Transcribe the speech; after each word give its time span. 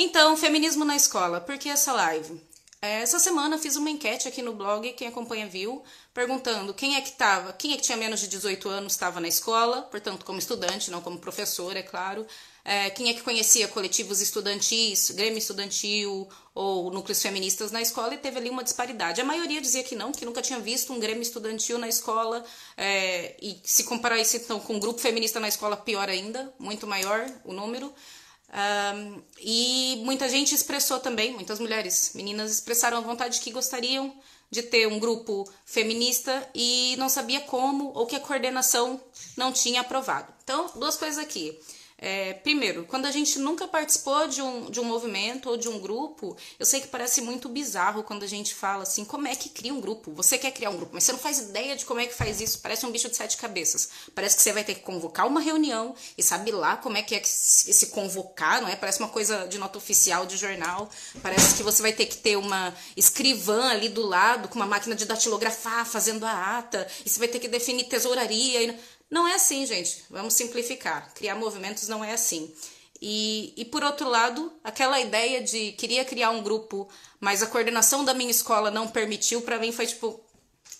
Então, 0.00 0.36
feminismo 0.36 0.84
na 0.84 0.94
escola, 0.94 1.40
por 1.40 1.58
que 1.58 1.68
essa 1.68 1.92
live? 1.92 2.40
É, 2.80 3.02
essa 3.02 3.18
semana 3.18 3.58
fiz 3.58 3.74
uma 3.74 3.90
enquete 3.90 4.28
aqui 4.28 4.40
no 4.40 4.54
blog, 4.54 4.92
quem 4.92 5.08
acompanha 5.08 5.48
viu, 5.48 5.82
perguntando 6.14 6.72
quem 6.72 6.94
é 6.94 7.00
que 7.00 7.08
estava, 7.08 7.52
quem 7.52 7.72
é 7.72 7.76
que 7.76 7.82
tinha 7.82 7.98
menos 7.98 8.20
de 8.20 8.28
18 8.28 8.68
anos 8.68 8.92
estava 8.92 9.18
na 9.18 9.26
escola, 9.26 9.82
portanto 9.82 10.24
como 10.24 10.38
estudante, 10.38 10.88
não 10.88 11.00
como 11.00 11.18
professor, 11.18 11.76
é 11.76 11.82
claro. 11.82 12.24
É, 12.64 12.90
quem 12.90 13.08
é 13.08 13.14
que 13.14 13.22
conhecia 13.22 13.66
coletivos 13.66 14.20
estudantis, 14.20 15.10
Grêmio 15.10 15.38
Estudantil 15.38 16.28
ou 16.54 16.92
núcleos 16.92 17.20
feministas 17.20 17.72
na 17.72 17.82
escola 17.82 18.14
e 18.14 18.18
teve 18.18 18.38
ali 18.38 18.50
uma 18.50 18.62
disparidade. 18.62 19.20
A 19.20 19.24
maioria 19.24 19.60
dizia 19.60 19.82
que 19.82 19.96
não, 19.96 20.12
que 20.12 20.24
nunca 20.24 20.40
tinha 20.40 20.60
visto 20.60 20.92
um 20.92 21.00
Grêmio 21.00 21.22
Estudantil 21.22 21.76
na 21.76 21.88
escola 21.88 22.44
é, 22.76 23.34
e 23.42 23.60
se 23.64 23.82
comparar 23.82 24.20
isso 24.20 24.36
então 24.36 24.60
com 24.60 24.74
um 24.74 24.78
grupo 24.78 25.00
feminista 25.00 25.40
na 25.40 25.48
escola, 25.48 25.76
pior 25.76 26.08
ainda, 26.08 26.54
muito 26.56 26.86
maior 26.86 27.26
o 27.44 27.52
número. 27.52 27.92
Um, 28.50 29.22
e 29.40 30.00
muita 30.04 30.28
gente 30.28 30.54
expressou 30.54 30.98
também, 31.00 31.32
muitas 31.32 31.60
mulheres, 31.60 32.12
meninas 32.14 32.50
expressaram 32.50 32.98
a 32.98 33.02
vontade 33.02 33.40
que 33.40 33.50
gostariam 33.50 34.14
de 34.50 34.62
ter 34.62 34.88
um 34.88 34.98
grupo 34.98 35.46
feminista 35.66 36.48
e 36.54 36.96
não 36.98 37.08
sabia 37.08 37.40
como 37.40 37.92
ou 37.94 38.06
que 38.06 38.16
a 38.16 38.20
coordenação 38.20 39.00
não 39.36 39.52
tinha 39.52 39.82
aprovado. 39.82 40.32
Então, 40.42 40.70
duas 40.76 40.96
coisas 40.96 41.18
aqui. 41.18 41.58
É, 42.00 42.34
primeiro, 42.34 42.84
quando 42.84 43.06
a 43.06 43.10
gente 43.10 43.40
nunca 43.40 43.66
participou 43.66 44.28
de 44.28 44.40
um, 44.40 44.70
de 44.70 44.78
um 44.78 44.84
movimento 44.84 45.50
ou 45.50 45.56
de 45.56 45.68
um 45.68 45.80
grupo, 45.80 46.36
eu 46.56 46.64
sei 46.64 46.80
que 46.80 46.86
parece 46.86 47.20
muito 47.20 47.48
bizarro 47.48 48.04
quando 48.04 48.22
a 48.22 48.26
gente 48.26 48.54
fala 48.54 48.84
assim: 48.84 49.04
como 49.04 49.26
é 49.26 49.34
que 49.34 49.48
cria 49.48 49.74
um 49.74 49.80
grupo? 49.80 50.12
Você 50.12 50.38
quer 50.38 50.52
criar 50.52 50.70
um 50.70 50.76
grupo, 50.76 50.92
mas 50.94 51.02
você 51.02 51.10
não 51.10 51.18
faz 51.18 51.40
ideia 51.40 51.74
de 51.74 51.84
como 51.84 51.98
é 51.98 52.06
que 52.06 52.14
faz 52.14 52.40
isso. 52.40 52.60
Parece 52.60 52.86
um 52.86 52.92
bicho 52.92 53.08
de 53.08 53.16
sete 53.16 53.36
cabeças. 53.36 53.88
Parece 54.14 54.36
que 54.36 54.42
você 54.42 54.52
vai 54.52 54.62
ter 54.62 54.76
que 54.76 54.80
convocar 54.80 55.26
uma 55.26 55.40
reunião 55.40 55.92
e 56.16 56.22
sabe 56.22 56.52
lá 56.52 56.76
como 56.76 56.96
é 56.96 57.02
que 57.02 57.16
é 57.16 57.20
que 57.20 57.28
se 57.28 57.86
convocar, 57.88 58.62
não 58.62 58.68
é? 58.68 58.76
Parece 58.76 59.00
uma 59.00 59.08
coisa 59.08 59.48
de 59.48 59.58
nota 59.58 59.76
oficial 59.76 60.24
de 60.24 60.36
jornal. 60.36 60.88
Parece 61.20 61.56
que 61.56 61.64
você 61.64 61.82
vai 61.82 61.92
ter 61.92 62.06
que 62.06 62.16
ter 62.16 62.36
uma 62.36 62.72
escrivã 62.96 63.70
ali 63.70 63.88
do 63.88 64.06
lado 64.06 64.48
com 64.48 64.54
uma 64.54 64.66
máquina 64.66 64.94
de 64.94 65.04
datilografar 65.04 65.84
fazendo 65.84 66.24
a 66.24 66.58
ata 66.58 66.86
e 67.04 67.08
você 67.08 67.18
vai 67.18 67.28
ter 67.28 67.40
que 67.40 67.48
definir 67.48 67.84
tesouraria. 67.84 68.62
E... 68.62 68.97
Não 69.10 69.26
é 69.26 69.34
assim, 69.34 69.64
gente. 69.66 70.04
Vamos 70.10 70.34
simplificar. 70.34 71.12
Criar 71.14 71.34
movimentos 71.34 71.88
não 71.88 72.04
é 72.04 72.12
assim. 72.12 72.52
E, 73.00 73.54
e 73.56 73.64
por 73.64 73.84
outro 73.84 74.08
lado, 74.08 74.52
aquela 74.62 75.00
ideia 75.00 75.42
de 75.42 75.72
queria 75.72 76.04
criar 76.04 76.30
um 76.30 76.42
grupo, 76.42 76.88
mas 77.20 77.42
a 77.42 77.46
coordenação 77.46 78.04
da 78.04 78.12
minha 78.12 78.30
escola 78.30 78.70
não 78.70 78.88
permitiu, 78.88 79.40
para 79.42 79.58
mim 79.58 79.70
foi 79.70 79.86
tipo 79.86 80.20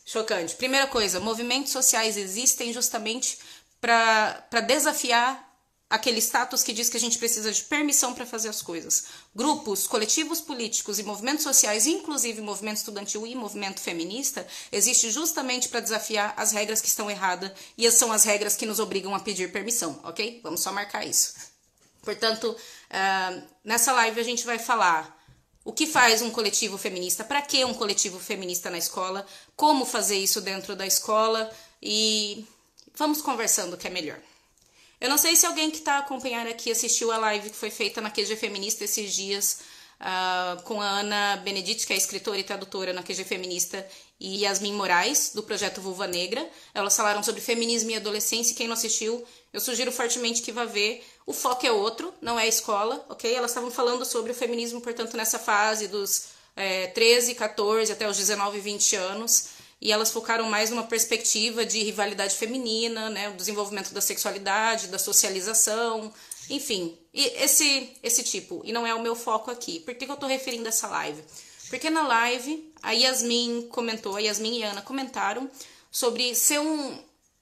chocante. 0.04 0.56
Primeira 0.56 0.86
coisa, 0.86 1.20
movimentos 1.20 1.70
sociais 1.72 2.16
existem 2.16 2.72
justamente 2.72 3.38
para 3.80 4.60
desafiar 4.66 5.47
aquele 5.90 6.20
status 6.20 6.62
que 6.62 6.72
diz 6.72 6.88
que 6.88 6.96
a 6.96 7.00
gente 7.00 7.18
precisa 7.18 7.50
de 7.50 7.62
permissão 7.64 8.12
para 8.14 8.26
fazer 8.26 8.48
as 8.48 8.60
coisas. 8.60 9.04
Grupos, 9.34 9.86
coletivos 9.86 10.40
políticos 10.40 10.98
e 10.98 11.02
movimentos 11.02 11.44
sociais, 11.44 11.86
inclusive 11.86 12.40
movimento 12.42 12.76
estudantil 12.76 13.26
e 13.26 13.34
movimento 13.34 13.80
feminista, 13.80 14.46
existe 14.70 15.10
justamente 15.10 15.68
para 15.68 15.80
desafiar 15.80 16.34
as 16.36 16.52
regras 16.52 16.80
que 16.80 16.88
estão 16.88 17.10
erradas 17.10 17.52
e 17.76 17.90
são 17.90 18.12
as 18.12 18.24
regras 18.24 18.56
que 18.56 18.66
nos 18.66 18.78
obrigam 18.78 19.14
a 19.14 19.20
pedir 19.20 19.50
permissão, 19.50 19.98
ok? 20.04 20.40
Vamos 20.42 20.60
só 20.60 20.72
marcar 20.72 21.06
isso. 21.06 21.34
Portanto, 22.02 22.50
uh, 22.54 23.42
nessa 23.64 23.92
live 23.92 24.20
a 24.20 24.24
gente 24.24 24.44
vai 24.44 24.58
falar 24.58 25.16
o 25.64 25.72
que 25.72 25.86
faz 25.86 26.22
um 26.22 26.30
coletivo 26.30 26.78
feminista, 26.78 27.22
para 27.22 27.42
que 27.42 27.62
um 27.64 27.74
coletivo 27.74 28.18
feminista 28.18 28.70
na 28.70 28.78
escola, 28.78 29.26
como 29.54 29.84
fazer 29.84 30.16
isso 30.16 30.40
dentro 30.40 30.74
da 30.74 30.86
escola 30.86 31.50
e 31.82 32.46
vamos 32.94 33.20
conversando 33.20 33.76
que 33.76 33.86
é 33.86 33.90
melhor. 33.90 34.18
Eu 35.00 35.08
não 35.08 35.18
sei 35.18 35.36
se 35.36 35.46
alguém 35.46 35.70
que 35.70 35.78
está 35.78 35.98
acompanhando 35.98 36.48
aqui 36.48 36.70
assistiu 36.70 37.12
a 37.12 37.18
live 37.18 37.50
que 37.50 37.56
foi 37.56 37.70
feita 37.70 38.00
na 38.00 38.10
QG 38.10 38.34
Feminista 38.36 38.84
esses 38.84 39.14
dias 39.14 39.60
uh, 40.00 40.62
com 40.62 40.80
a 40.80 40.88
Ana 41.00 41.36
Benedite, 41.36 41.86
que 41.86 41.92
é 41.92 41.96
escritora 41.96 42.38
e 42.38 42.42
tradutora 42.42 42.92
na 42.92 43.02
QG 43.02 43.24
Feminista, 43.24 43.86
e 44.20 44.42
Yasmin 44.42 44.72
Moraes, 44.72 45.30
do 45.32 45.42
projeto 45.44 45.80
Vulva 45.80 46.08
Negra. 46.08 46.44
Elas 46.74 46.96
falaram 46.96 47.22
sobre 47.22 47.40
feminismo 47.40 47.90
e 47.90 47.94
adolescência, 47.94 48.56
quem 48.56 48.66
não 48.66 48.74
assistiu, 48.74 49.24
eu 49.52 49.60
sugiro 49.60 49.92
fortemente 49.92 50.42
que 50.42 50.50
vá 50.50 50.64
ver. 50.64 51.04
O 51.24 51.32
foco 51.32 51.64
é 51.64 51.70
outro, 51.70 52.12
não 52.20 52.38
é 52.38 52.44
a 52.44 52.48
escola, 52.48 53.04
ok? 53.08 53.32
Elas 53.32 53.52
estavam 53.52 53.70
falando 53.70 54.04
sobre 54.04 54.32
o 54.32 54.34
feminismo, 54.34 54.80
portanto, 54.80 55.16
nessa 55.16 55.38
fase 55.38 55.86
dos 55.86 56.30
é, 56.56 56.88
13, 56.88 57.36
14 57.36 57.92
até 57.92 58.08
os 58.08 58.16
19, 58.16 58.58
20 58.58 58.96
anos 58.96 59.57
e 59.80 59.92
elas 59.92 60.10
focaram 60.10 60.48
mais 60.48 60.70
numa 60.70 60.84
perspectiva 60.84 61.64
de 61.64 61.82
rivalidade 61.82 62.34
feminina, 62.34 63.10
né, 63.10 63.28
o 63.28 63.34
desenvolvimento 63.34 63.92
da 63.94 64.00
sexualidade, 64.00 64.88
da 64.88 64.98
socialização, 64.98 66.12
enfim, 66.50 66.98
e 67.12 67.24
esse 67.42 67.92
esse 68.02 68.22
tipo. 68.22 68.62
E 68.64 68.72
não 68.72 68.86
é 68.86 68.94
o 68.94 69.02
meu 69.02 69.14
foco 69.14 69.50
aqui. 69.50 69.80
Por 69.80 69.94
que, 69.94 70.04
que 70.06 70.10
eu 70.10 70.14
estou 70.14 70.28
referindo 70.28 70.68
essa 70.68 70.88
live? 70.88 71.22
Porque 71.68 71.90
na 71.90 72.06
live 72.06 72.72
a 72.82 72.92
Yasmin 72.92 73.68
comentou, 73.70 74.16
a 74.16 74.20
Yasmin 74.20 74.58
e 74.58 74.64
a 74.64 74.70
Ana 74.70 74.82
comentaram 74.82 75.50
sobre 75.90 76.34
ser 76.34 76.58
um, 76.58 76.98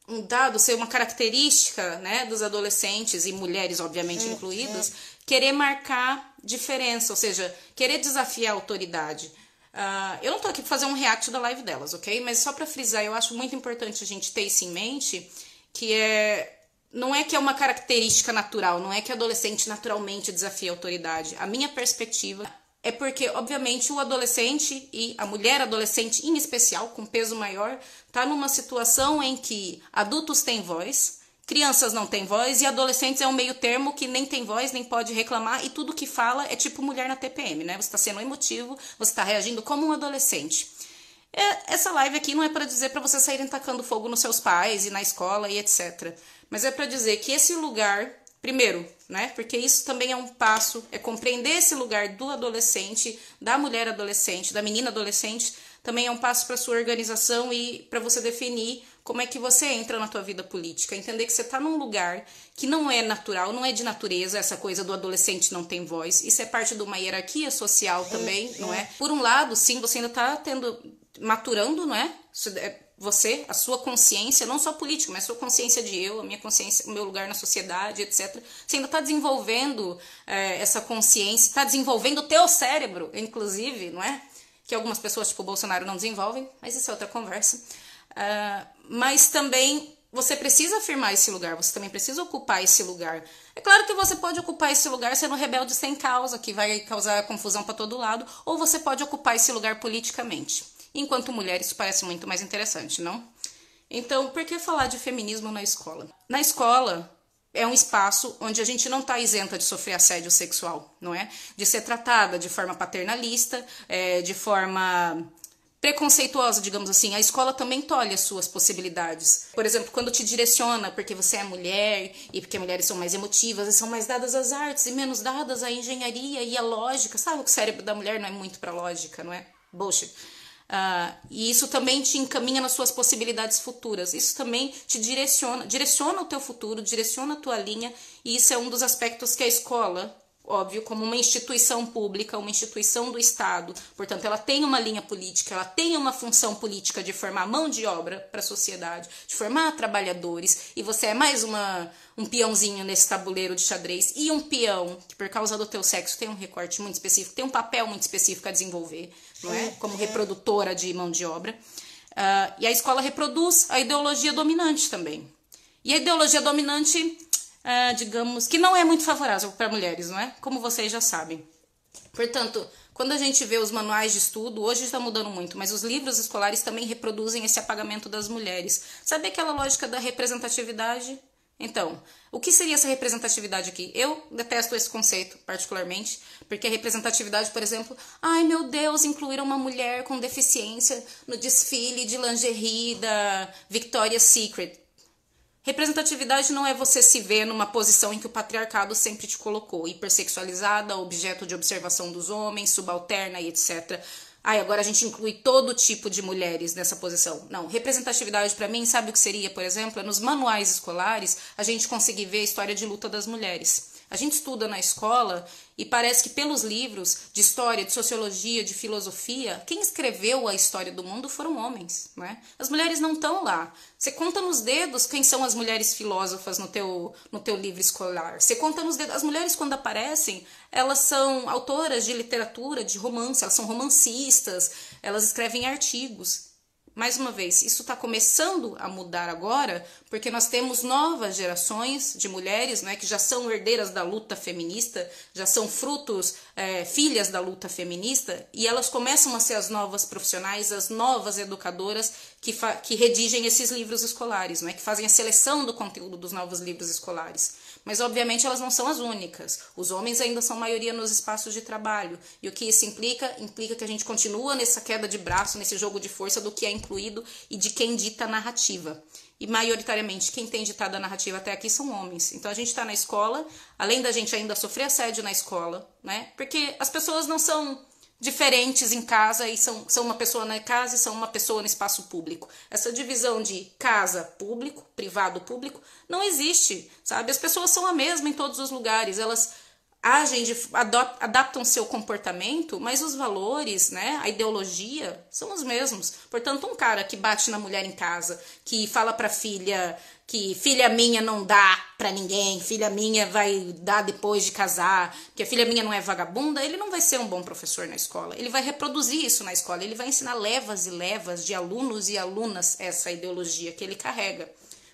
um 0.08 0.22
dado, 0.22 0.58
ser 0.58 0.74
uma 0.74 0.86
característica 0.86 1.98
né, 1.98 2.26
dos 2.26 2.42
adolescentes 2.42 3.26
e 3.26 3.32
mulheres, 3.32 3.80
obviamente, 3.80 4.26
é, 4.26 4.32
incluídas, 4.32 4.90
é. 4.90 4.92
querer 5.24 5.52
marcar 5.52 6.34
diferença, 6.42 7.12
ou 7.12 7.16
seja, 7.16 7.54
querer 7.74 7.98
desafiar 7.98 8.52
a 8.52 8.54
autoridade. 8.54 9.30
Uh, 9.76 10.18
eu 10.22 10.32
não 10.32 10.40
tô 10.40 10.48
aqui 10.48 10.62
pra 10.62 10.68
fazer 10.70 10.86
um 10.86 10.94
react 10.94 11.30
da 11.30 11.38
live 11.38 11.62
delas, 11.62 11.92
ok? 11.92 12.18
Mas 12.22 12.38
só 12.38 12.50
para 12.54 12.64
frisar, 12.64 13.04
eu 13.04 13.12
acho 13.12 13.34
muito 13.34 13.54
importante 13.54 14.02
a 14.02 14.06
gente 14.06 14.32
ter 14.32 14.46
isso 14.46 14.64
em 14.64 14.70
mente, 14.70 15.30
que 15.70 15.92
é 15.92 16.54
não 16.90 17.14
é 17.14 17.22
que 17.22 17.36
é 17.36 17.38
uma 17.38 17.52
característica 17.52 18.32
natural, 18.32 18.80
não 18.80 18.90
é 18.90 19.02
que 19.02 19.12
adolescente 19.12 19.68
naturalmente 19.68 20.32
desafia 20.32 20.70
a 20.70 20.72
autoridade. 20.72 21.36
A 21.38 21.46
minha 21.46 21.68
perspectiva 21.68 22.50
é 22.82 22.90
porque, 22.90 23.28
obviamente, 23.30 23.92
o 23.92 23.98
adolescente 23.98 24.88
e 24.92 25.14
a 25.18 25.26
mulher 25.26 25.60
adolescente, 25.60 26.24
em 26.26 26.36
especial, 26.36 26.88
com 26.90 27.04
peso 27.04 27.36
maior, 27.36 27.78
tá 28.10 28.24
numa 28.24 28.48
situação 28.48 29.22
em 29.22 29.36
que 29.36 29.82
adultos 29.92 30.42
têm 30.42 30.62
voz, 30.62 31.18
Crianças 31.46 31.92
não 31.92 32.08
têm 32.08 32.26
voz 32.26 32.60
e 32.60 32.66
adolescentes 32.66 33.20
é 33.20 33.26
um 33.26 33.32
meio 33.32 33.54
termo 33.54 33.94
que 33.94 34.08
nem 34.08 34.26
tem 34.26 34.44
voz, 34.44 34.72
nem 34.72 34.82
pode 34.82 35.12
reclamar 35.12 35.64
e 35.64 35.70
tudo 35.70 35.94
que 35.94 36.04
fala 36.04 36.44
é 36.50 36.56
tipo 36.56 36.82
mulher 36.82 37.08
na 37.08 37.14
TPM, 37.14 37.62
né? 37.62 37.74
Você 37.74 37.82
está 37.82 37.96
sendo 37.96 38.20
emotivo, 38.20 38.76
você 38.98 39.12
está 39.12 39.22
reagindo 39.22 39.62
como 39.62 39.86
um 39.86 39.92
adolescente. 39.92 40.68
É, 41.32 41.74
essa 41.74 41.92
live 41.92 42.16
aqui 42.16 42.34
não 42.34 42.42
é 42.42 42.48
para 42.48 42.64
dizer 42.64 42.88
para 42.88 43.00
vocês 43.00 43.22
saírem 43.22 43.46
tacando 43.46 43.84
fogo 43.84 44.08
nos 44.08 44.18
seus 44.18 44.40
pais 44.40 44.86
e 44.86 44.90
na 44.90 45.00
escola 45.00 45.48
e 45.48 45.58
etc. 45.58 46.16
Mas 46.50 46.64
é 46.64 46.72
para 46.72 46.84
dizer 46.86 47.18
que 47.18 47.30
esse 47.30 47.54
lugar, 47.54 48.10
primeiro, 48.42 48.84
né? 49.08 49.32
Porque 49.34 49.56
isso 49.56 49.84
também 49.84 50.12
é 50.12 50.16
um 50.16 50.28
passo, 50.28 50.84
é 50.90 50.98
compreender 50.98 51.58
esse 51.58 51.74
lugar 51.74 52.10
do 52.10 52.28
adolescente, 52.28 53.18
da 53.40 53.56
mulher 53.56 53.88
adolescente, 53.88 54.52
da 54.52 54.62
menina 54.62 54.90
adolescente, 54.90 55.54
também 55.82 56.06
é 56.06 56.10
um 56.10 56.16
passo 56.16 56.46
para 56.46 56.56
sua 56.56 56.76
organização 56.76 57.52
e 57.52 57.86
para 57.88 58.00
você 58.00 58.20
definir 58.20 58.82
como 59.04 59.20
é 59.20 59.26
que 59.26 59.38
você 59.38 59.66
entra 59.66 60.00
na 60.00 60.08
tua 60.08 60.20
vida 60.20 60.42
política, 60.42 60.96
entender 60.96 61.26
que 61.26 61.32
você 61.32 61.42
está 61.42 61.60
num 61.60 61.78
lugar 61.78 62.26
que 62.56 62.66
não 62.66 62.90
é 62.90 63.02
natural, 63.02 63.52
não 63.52 63.64
é 63.64 63.70
de 63.70 63.84
natureza, 63.84 64.36
essa 64.36 64.56
coisa 64.56 64.82
do 64.82 64.92
adolescente 64.92 65.52
não 65.52 65.62
tem 65.62 65.84
voz. 65.84 66.24
Isso 66.24 66.42
é 66.42 66.46
parte 66.46 66.74
de 66.74 66.82
uma 66.82 66.98
hierarquia 66.98 67.52
social 67.52 68.04
também, 68.06 68.52
é, 68.52 68.58
não 68.58 68.74
é? 68.74 68.88
Por 68.98 69.12
um 69.12 69.22
lado, 69.22 69.54
sim, 69.54 69.80
você 69.80 69.98
ainda 69.98 70.08
está 70.08 70.36
tendo 70.36 70.76
maturando, 71.20 71.86
não 71.86 71.94
é? 71.94 72.12
Você, 72.98 73.44
a 73.46 73.52
sua 73.52 73.78
consciência, 73.78 74.46
não 74.46 74.58
só 74.58 74.72
política, 74.72 75.12
mas 75.12 75.24
a 75.24 75.26
sua 75.26 75.36
consciência 75.36 75.82
de 75.82 75.96
eu, 75.96 76.20
a 76.20 76.24
minha 76.24 76.38
consciência, 76.38 76.86
o 76.86 76.90
meu 76.90 77.04
lugar 77.04 77.28
na 77.28 77.34
sociedade, 77.34 78.00
etc. 78.00 78.42
Você 78.66 78.76
ainda 78.76 78.86
está 78.86 79.00
desenvolvendo 79.00 79.98
é, 80.26 80.60
essa 80.60 80.80
consciência, 80.80 81.48
está 81.48 81.64
desenvolvendo 81.64 82.18
o 82.18 82.22
teu 82.22 82.48
cérebro, 82.48 83.10
inclusive, 83.12 83.90
não 83.90 84.02
é? 84.02 84.22
Que 84.66 84.74
algumas 84.74 84.98
pessoas, 84.98 85.28
tipo 85.28 85.42
o 85.42 85.44
Bolsonaro, 85.44 85.84
não 85.84 85.96
desenvolvem, 85.96 86.48
mas 86.62 86.74
isso 86.74 86.90
é 86.90 86.94
outra 86.94 87.06
conversa. 87.06 87.62
Uh, 88.12 88.66
mas 88.88 89.28
também 89.28 89.94
você 90.10 90.34
precisa 90.34 90.78
afirmar 90.78 91.12
esse 91.12 91.30
lugar, 91.30 91.54
você 91.54 91.72
também 91.72 91.90
precisa 91.90 92.22
ocupar 92.22 92.64
esse 92.64 92.82
lugar. 92.82 93.22
É 93.54 93.60
claro 93.60 93.86
que 93.86 93.92
você 93.92 94.16
pode 94.16 94.40
ocupar 94.40 94.72
esse 94.72 94.88
lugar 94.88 95.14
sendo 95.14 95.34
rebelde 95.34 95.74
sem 95.74 95.94
causa, 95.94 96.38
que 96.38 96.52
vai 96.54 96.80
causar 96.80 97.26
confusão 97.26 97.62
para 97.62 97.74
todo 97.74 97.98
lado, 97.98 98.24
ou 98.46 98.56
você 98.56 98.78
pode 98.78 99.02
ocupar 99.02 99.36
esse 99.36 99.52
lugar 99.52 99.78
politicamente. 99.78 100.64
Enquanto 100.96 101.30
mulher, 101.30 101.60
isso 101.60 101.76
parece 101.76 102.04
muito 102.06 102.26
mais 102.26 102.40
interessante, 102.40 103.02
não? 103.02 103.22
Então, 103.90 104.30
por 104.30 104.44
que 104.44 104.58
falar 104.58 104.86
de 104.86 104.98
feminismo 104.98 105.52
na 105.52 105.62
escola? 105.62 106.08
Na 106.28 106.40
escola 106.40 107.14
é 107.52 107.66
um 107.66 107.72
espaço 107.72 108.34
onde 108.40 108.60
a 108.62 108.64
gente 108.64 108.88
não 108.88 109.00
está 109.00 109.18
isenta 109.18 109.58
de 109.58 109.64
sofrer 109.64 109.94
assédio 109.94 110.30
sexual, 110.30 110.96
não 111.00 111.14
é? 111.14 111.28
De 111.54 111.66
ser 111.66 111.82
tratada 111.82 112.38
de 112.38 112.48
forma 112.48 112.74
paternalista, 112.74 113.64
é, 113.88 114.22
de 114.22 114.32
forma 114.32 115.30
preconceituosa, 115.82 116.62
digamos 116.62 116.88
assim. 116.88 117.14
A 117.14 117.20
escola 117.20 117.52
também 117.52 117.82
tolhe 117.82 118.14
as 118.14 118.20
suas 118.20 118.48
possibilidades. 118.48 119.48
Por 119.54 119.66
exemplo, 119.66 119.90
quando 119.92 120.10
te 120.10 120.24
direciona 120.24 120.90
porque 120.90 121.14
você 121.14 121.36
é 121.36 121.44
mulher 121.44 122.12
e 122.32 122.40
porque 122.40 122.58
mulheres 122.58 122.86
são 122.86 122.96
mais 122.96 123.12
emotivas 123.12 123.68
e 123.68 123.72
são 123.72 123.88
mais 123.88 124.06
dadas 124.06 124.34
às 124.34 124.50
artes 124.50 124.86
e 124.86 124.92
menos 124.92 125.20
dadas 125.20 125.62
à 125.62 125.70
engenharia 125.70 126.42
e 126.42 126.56
à 126.56 126.62
lógica. 126.62 127.18
Sabe 127.18 127.44
que 127.44 127.50
o 127.50 127.52
cérebro 127.52 127.82
da 127.82 127.94
mulher 127.94 128.18
não 128.18 128.28
é 128.28 128.32
muito 128.32 128.58
para 128.58 128.72
lógica, 128.72 129.22
não 129.22 129.32
é? 129.32 129.46
Bullshit. 129.72 130.10
Uh, 130.68 131.14
e 131.30 131.48
isso 131.50 131.68
também 131.68 132.02
te 132.02 132.18
encaminha 132.18 132.60
nas 132.60 132.72
suas 132.72 132.90
possibilidades 132.90 133.60
futuras. 133.60 134.14
Isso 134.14 134.34
também 134.34 134.74
te 134.86 134.98
direciona, 134.98 135.66
direciona 135.66 136.22
o 136.22 136.24
teu 136.24 136.40
futuro, 136.40 136.82
direciona 136.82 137.34
a 137.34 137.36
tua 137.36 137.58
linha. 137.58 137.92
E 138.24 138.36
isso 138.36 138.52
é 138.52 138.58
um 138.58 138.68
dos 138.68 138.82
aspectos 138.82 139.34
que 139.34 139.44
a 139.44 139.46
escola 139.46 140.16
óbvio, 140.46 140.82
como 140.82 141.04
uma 141.04 141.16
instituição 141.16 141.84
pública, 141.84 142.38
uma 142.38 142.50
instituição 142.50 143.10
do 143.10 143.18
Estado. 143.18 143.74
Portanto, 143.96 144.24
ela 144.24 144.38
tem 144.38 144.64
uma 144.64 144.78
linha 144.78 145.02
política, 145.02 145.54
ela 145.54 145.64
tem 145.64 145.96
uma 145.96 146.12
função 146.12 146.54
política 146.54 147.02
de 147.02 147.12
formar 147.12 147.46
mão 147.46 147.68
de 147.68 147.84
obra 147.84 148.20
para 148.30 148.40
a 148.40 148.42
sociedade, 148.42 149.08
de 149.26 149.34
formar 149.34 149.72
trabalhadores, 149.72 150.70
e 150.76 150.82
você 150.82 151.06
é 151.06 151.14
mais 151.14 151.42
uma, 151.42 151.90
um 152.16 152.24
peãozinho 152.24 152.84
nesse 152.84 153.08
tabuleiro 153.08 153.54
de 153.54 153.62
xadrez, 153.62 154.12
e 154.14 154.30
um 154.30 154.40
peão 154.40 154.98
que, 155.08 155.16
por 155.16 155.28
causa 155.28 155.58
do 155.58 155.66
teu 155.66 155.82
sexo, 155.82 156.18
tem 156.18 156.28
um 156.28 156.34
recorte 156.34 156.80
muito 156.80 156.94
específico, 156.94 157.34
tem 157.34 157.44
um 157.44 157.50
papel 157.50 157.86
muito 157.86 158.02
específico 158.02 158.48
a 158.48 158.52
desenvolver, 158.52 159.12
não 159.46 159.54
é? 159.54 159.68
Como 159.78 159.96
reprodutora 159.96 160.74
de 160.74 160.92
mão 160.92 161.10
de 161.10 161.24
obra. 161.24 161.56
Uh, 162.12 162.54
e 162.58 162.66
a 162.66 162.70
escola 162.70 163.00
reproduz 163.00 163.66
a 163.70 163.80
ideologia 163.80 164.32
dominante 164.32 164.90
também. 164.90 165.30
E 165.84 165.94
a 165.94 165.96
ideologia 165.96 166.40
dominante 166.40 167.18
uh, 167.66 167.96
digamos, 167.96 168.46
que 168.46 168.58
não 168.58 168.76
é 168.76 168.84
muito 168.84 169.02
favorável 169.02 169.50
para 169.52 169.68
mulheres, 169.68 170.08
não 170.08 170.18
é? 170.18 170.34
Como 170.40 170.60
vocês 170.60 170.92
já 170.92 171.00
sabem. 171.00 171.44
Portanto, 172.12 172.66
quando 172.94 173.12
a 173.12 173.18
gente 173.18 173.44
vê 173.44 173.58
os 173.58 173.70
manuais 173.70 174.12
de 174.12 174.18
estudo, 174.18 174.62
hoje 174.62 174.84
está 174.84 175.00
mudando 175.00 175.28
muito, 175.28 175.58
mas 175.58 175.72
os 175.72 175.82
livros 175.82 176.18
escolares 176.18 176.62
também 176.62 176.86
reproduzem 176.86 177.44
esse 177.44 177.58
apagamento 177.58 178.08
das 178.08 178.28
mulheres. 178.28 178.82
Sabe 179.04 179.28
aquela 179.28 179.52
lógica 179.52 179.88
da 179.88 179.98
representatividade? 179.98 181.18
Então, 181.58 182.02
o 182.30 182.38
que 182.38 182.52
seria 182.52 182.74
essa 182.74 182.86
representatividade 182.86 183.70
aqui? 183.70 183.90
Eu 183.94 184.22
detesto 184.30 184.74
esse 184.74 184.90
conceito, 184.90 185.38
particularmente, 185.38 186.20
porque 186.48 186.66
a 186.66 186.70
representatividade, 186.70 187.50
por 187.50 187.62
exemplo, 187.62 187.96
ai 188.20 188.44
meu 188.44 188.64
Deus, 188.64 189.04
incluíram 189.04 189.44
uma 189.44 189.56
mulher 189.56 190.04
com 190.04 190.18
deficiência 190.18 191.02
no 191.26 191.36
desfile 191.36 192.04
de 192.04 192.18
lingerie 192.18 192.96
da 192.96 193.48
Victoria's 193.70 194.22
Secret. 194.22 194.78
Representatividade 195.62 196.52
não 196.52 196.64
é 196.64 196.72
você 196.72 197.02
se 197.02 197.20
ver 197.20 197.44
numa 197.44 197.66
posição 197.66 198.12
em 198.12 198.20
que 198.20 198.26
o 198.26 198.30
patriarcado 198.30 198.94
sempre 198.94 199.26
te 199.26 199.36
colocou, 199.36 199.88
hipersexualizada, 199.88 200.96
objeto 200.96 201.44
de 201.44 201.56
observação 201.56 202.12
dos 202.12 202.30
homens, 202.30 202.70
subalterna 202.70 203.40
e 203.40 203.48
etc. 203.48 204.00
Ai, 204.48 204.60
agora 204.60 204.80
a 204.80 204.84
gente 204.84 205.04
inclui 205.04 205.32
todo 205.32 205.74
tipo 205.74 206.08
de 206.08 206.22
mulheres 206.22 206.72
nessa 206.72 206.94
posição. 206.94 207.48
Não, 207.50 207.66
representatividade 207.66 208.54
para 208.54 208.68
mim, 208.68 208.86
sabe 208.86 209.10
o 209.10 209.12
que 209.12 209.18
seria, 209.18 209.50
por 209.50 209.64
exemplo, 209.64 209.98
é 209.98 210.04
nos 210.04 210.20
manuais 210.20 210.70
escolares 210.70 211.38
a 211.58 211.64
gente 211.64 211.88
conseguir 211.88 212.26
ver 212.26 212.38
a 212.38 212.44
história 212.44 212.72
de 212.72 212.86
luta 212.86 213.08
das 213.08 213.26
mulheres. 213.26 213.90
A 214.08 214.16
gente 214.16 214.34
estuda 214.34 214.68
na 214.68 214.78
escola 214.78 215.44
e 215.78 215.84
parece 215.84 216.22
que 216.22 216.30
pelos 216.30 216.62
livros 216.62 217.18
de 217.32 217.40
história, 217.40 217.84
de 217.84 217.92
sociologia, 217.92 218.64
de 218.64 218.72
filosofia, 218.72 219.62
quem 219.66 219.80
escreveu 219.80 220.48
a 220.48 220.54
história 220.54 220.90
do 220.90 221.04
mundo 221.04 221.28
foram 221.28 221.56
homens, 221.58 222.10
né? 222.16 222.40
As 222.58 222.70
mulheres 222.70 222.98
não 222.98 223.12
estão 223.12 223.44
lá. 223.44 223.72
Você 223.98 224.10
conta 224.12 224.40
nos 224.40 224.62
dedos 224.62 225.06
quem 225.06 225.22
são 225.22 225.44
as 225.44 225.54
mulheres 225.54 225.94
filósofas 225.94 226.58
no 226.58 226.66
teu, 226.66 227.14
no 227.30 227.40
teu 227.40 227.56
livro 227.56 227.80
escolar. 227.80 228.40
Você 228.40 228.56
conta 228.56 228.82
nos 228.82 228.96
dedos. 228.96 229.14
As 229.14 229.22
mulheres, 229.22 229.54
quando 229.54 229.74
aparecem, 229.74 230.46
elas 230.72 231.00
são 231.00 231.48
autoras 231.48 232.06
de 232.06 232.14
literatura, 232.14 232.82
de 232.82 232.96
romance, 232.96 233.44
elas 233.44 233.54
são 233.54 233.66
romancistas, 233.66 234.70
elas 235.02 235.24
escrevem 235.24 235.66
artigos 235.66 236.45
mais 236.96 237.18
uma 237.18 237.30
vez, 237.30 237.60
isso 237.60 237.82
está 237.82 237.94
começando 237.94 238.74
a 238.80 238.88
mudar 238.88 239.28
agora, 239.28 239.86
porque 240.08 240.30
nós 240.30 240.48
temos 240.48 240.82
novas 240.82 241.36
gerações 241.36 242.14
de 242.16 242.26
mulheres 242.26 242.80
né, 242.80 242.96
que 242.96 243.04
já 243.04 243.18
são 243.18 243.50
herdeiras 243.50 243.90
da 243.90 244.02
luta 244.02 244.34
feminista, 244.34 245.06
já 245.34 245.44
são 245.44 245.68
frutos, 245.68 246.36
é, 246.56 246.86
filhas 246.86 247.28
da 247.28 247.38
luta 247.38 247.68
feminista, 247.68 248.48
e 248.50 248.66
elas 248.66 248.88
começam 248.88 249.36
a 249.36 249.40
ser 249.40 249.56
as 249.56 249.68
novas 249.68 250.06
profissionais, 250.06 250.72
as 250.72 250.88
novas 250.88 251.36
educadoras 251.36 252.14
que, 252.40 252.56
que 252.82 252.94
redigem 252.94 253.44
esses 253.44 253.70
livros 253.70 254.02
escolares, 254.02 254.62
né, 254.62 254.72
que 254.72 254.80
fazem 254.80 255.04
a 255.04 255.10
seleção 255.10 255.66
do 255.66 255.74
conteúdo 255.74 256.16
dos 256.16 256.32
novos 256.32 256.60
livros 256.60 256.88
escolares. 256.88 257.65
Mas, 257.86 258.00
obviamente, 258.00 258.44
elas 258.44 258.58
não 258.58 258.68
são 258.68 258.88
as 258.88 258.98
únicas. 258.98 259.60
Os 259.76 259.92
homens 259.92 260.20
ainda 260.20 260.42
são 260.42 260.56
maioria 260.56 260.92
nos 260.92 261.12
espaços 261.12 261.54
de 261.54 261.60
trabalho. 261.60 262.18
E 262.42 262.48
o 262.48 262.52
que 262.52 262.64
isso 262.64 262.84
implica? 262.84 263.32
Implica 263.38 263.76
que 263.76 263.84
a 263.84 263.86
gente 263.86 264.04
continua 264.04 264.56
nessa 264.56 264.80
queda 264.80 265.06
de 265.06 265.16
braço, 265.16 265.56
nesse 265.56 265.78
jogo 265.78 266.00
de 266.00 266.08
força 266.08 266.40
do 266.40 266.50
que 266.50 266.66
é 266.66 266.70
incluído 266.72 267.24
e 267.48 267.56
de 267.56 267.70
quem 267.70 267.94
dita 267.94 268.24
a 268.24 268.28
narrativa. 268.28 269.00
E 269.38 269.46
maioritariamente 269.46 270.32
quem 270.32 270.48
tem 270.48 270.64
ditado 270.64 270.96
a 270.96 270.98
narrativa 270.98 271.36
até 271.36 271.52
aqui 271.52 271.70
são 271.70 271.92
homens. 271.92 272.32
Então 272.32 272.50
a 272.50 272.54
gente 272.54 272.68
está 272.68 272.84
na 272.84 272.92
escola, 272.92 273.46
além 273.78 274.02
da 274.02 274.10
gente 274.10 274.34
ainda 274.34 274.56
sofrer 274.56 274.84
assédio 274.84 275.22
na 275.22 275.30
escola, 275.30 275.88
né? 276.02 276.32
Porque 276.36 276.74
as 276.80 276.90
pessoas 276.90 277.28
não 277.28 277.38
são 277.38 277.85
diferentes 278.18 278.92
em 278.92 279.02
casa 279.02 279.48
e 279.48 279.56
são, 279.56 279.84
são 279.88 280.04
uma 280.04 280.14
pessoa 280.14 280.44
na 280.44 280.58
casa 280.58 280.96
e 280.96 280.98
são 280.98 281.12
uma 281.12 281.28
pessoa 281.28 281.60
no 281.60 281.66
espaço 281.66 282.04
público. 282.04 282.48
Essa 282.70 282.92
divisão 282.92 283.42
de 283.42 283.72
casa 283.78 284.24
público, 284.38 284.86
privado 284.96 285.40
público, 285.40 285.80
não 286.08 286.22
existe, 286.22 286.90
sabe? 287.04 287.30
As 287.30 287.38
pessoas 287.38 287.70
são 287.70 287.86
a 287.86 287.92
mesma 287.92 288.28
em 288.28 288.32
todos 288.32 288.58
os 288.58 288.70
lugares, 288.70 289.18
elas 289.18 289.54
agem, 290.02 290.44
de, 290.44 290.56
adaptam 291.18 291.64
seu 291.64 291.84
comportamento, 291.84 292.78
mas 292.78 293.02
os 293.02 293.16
valores, 293.16 293.90
né, 293.90 294.20
a 294.22 294.28
ideologia 294.28 295.26
são 295.30 295.52
os 295.52 295.64
mesmos. 295.64 296.12
Portanto, 296.30 296.64
um 296.66 296.76
cara 296.76 297.02
que 297.02 297.16
bate 297.16 297.50
na 297.50 297.58
mulher 297.58 297.84
em 297.84 297.90
casa, 297.90 298.40
que 298.64 298.86
fala 298.86 299.12
para 299.12 299.28
filha 299.28 299.98
que 300.26 300.56
filha 300.56 300.88
minha 300.88 301.20
não 301.20 301.44
dá 301.44 301.84
para 301.96 302.10
ninguém, 302.10 302.60
filha 302.60 302.90
minha 302.90 303.26
vai 303.26 303.72
dar 303.78 304.02
depois 304.02 304.44
de 304.44 304.50
casar, 304.50 305.16
que 305.36 305.42
a 305.42 305.46
filha 305.46 305.64
minha 305.64 305.84
não 305.84 305.92
é 305.92 306.00
vagabunda, 306.00 306.64
ele 306.64 306.76
não 306.76 306.90
vai 306.90 307.00
ser 307.00 307.20
um 307.20 307.28
bom 307.28 307.42
professor 307.42 307.86
na 307.86 307.94
escola. 307.94 308.36
Ele 308.36 308.48
vai 308.48 308.60
reproduzir 308.60 309.24
isso 309.24 309.44
na 309.44 309.52
escola, 309.52 309.84
ele 309.84 309.94
vai 309.94 310.08
ensinar 310.08 310.34
levas 310.34 310.86
e 310.86 310.90
levas 310.90 311.46
de 311.46 311.54
alunos 311.54 312.08
e 312.08 312.18
alunas 312.18 312.76
essa 312.80 313.10
ideologia 313.10 313.72
que 313.72 313.84
ele 313.84 313.94
carrega. 313.94 314.50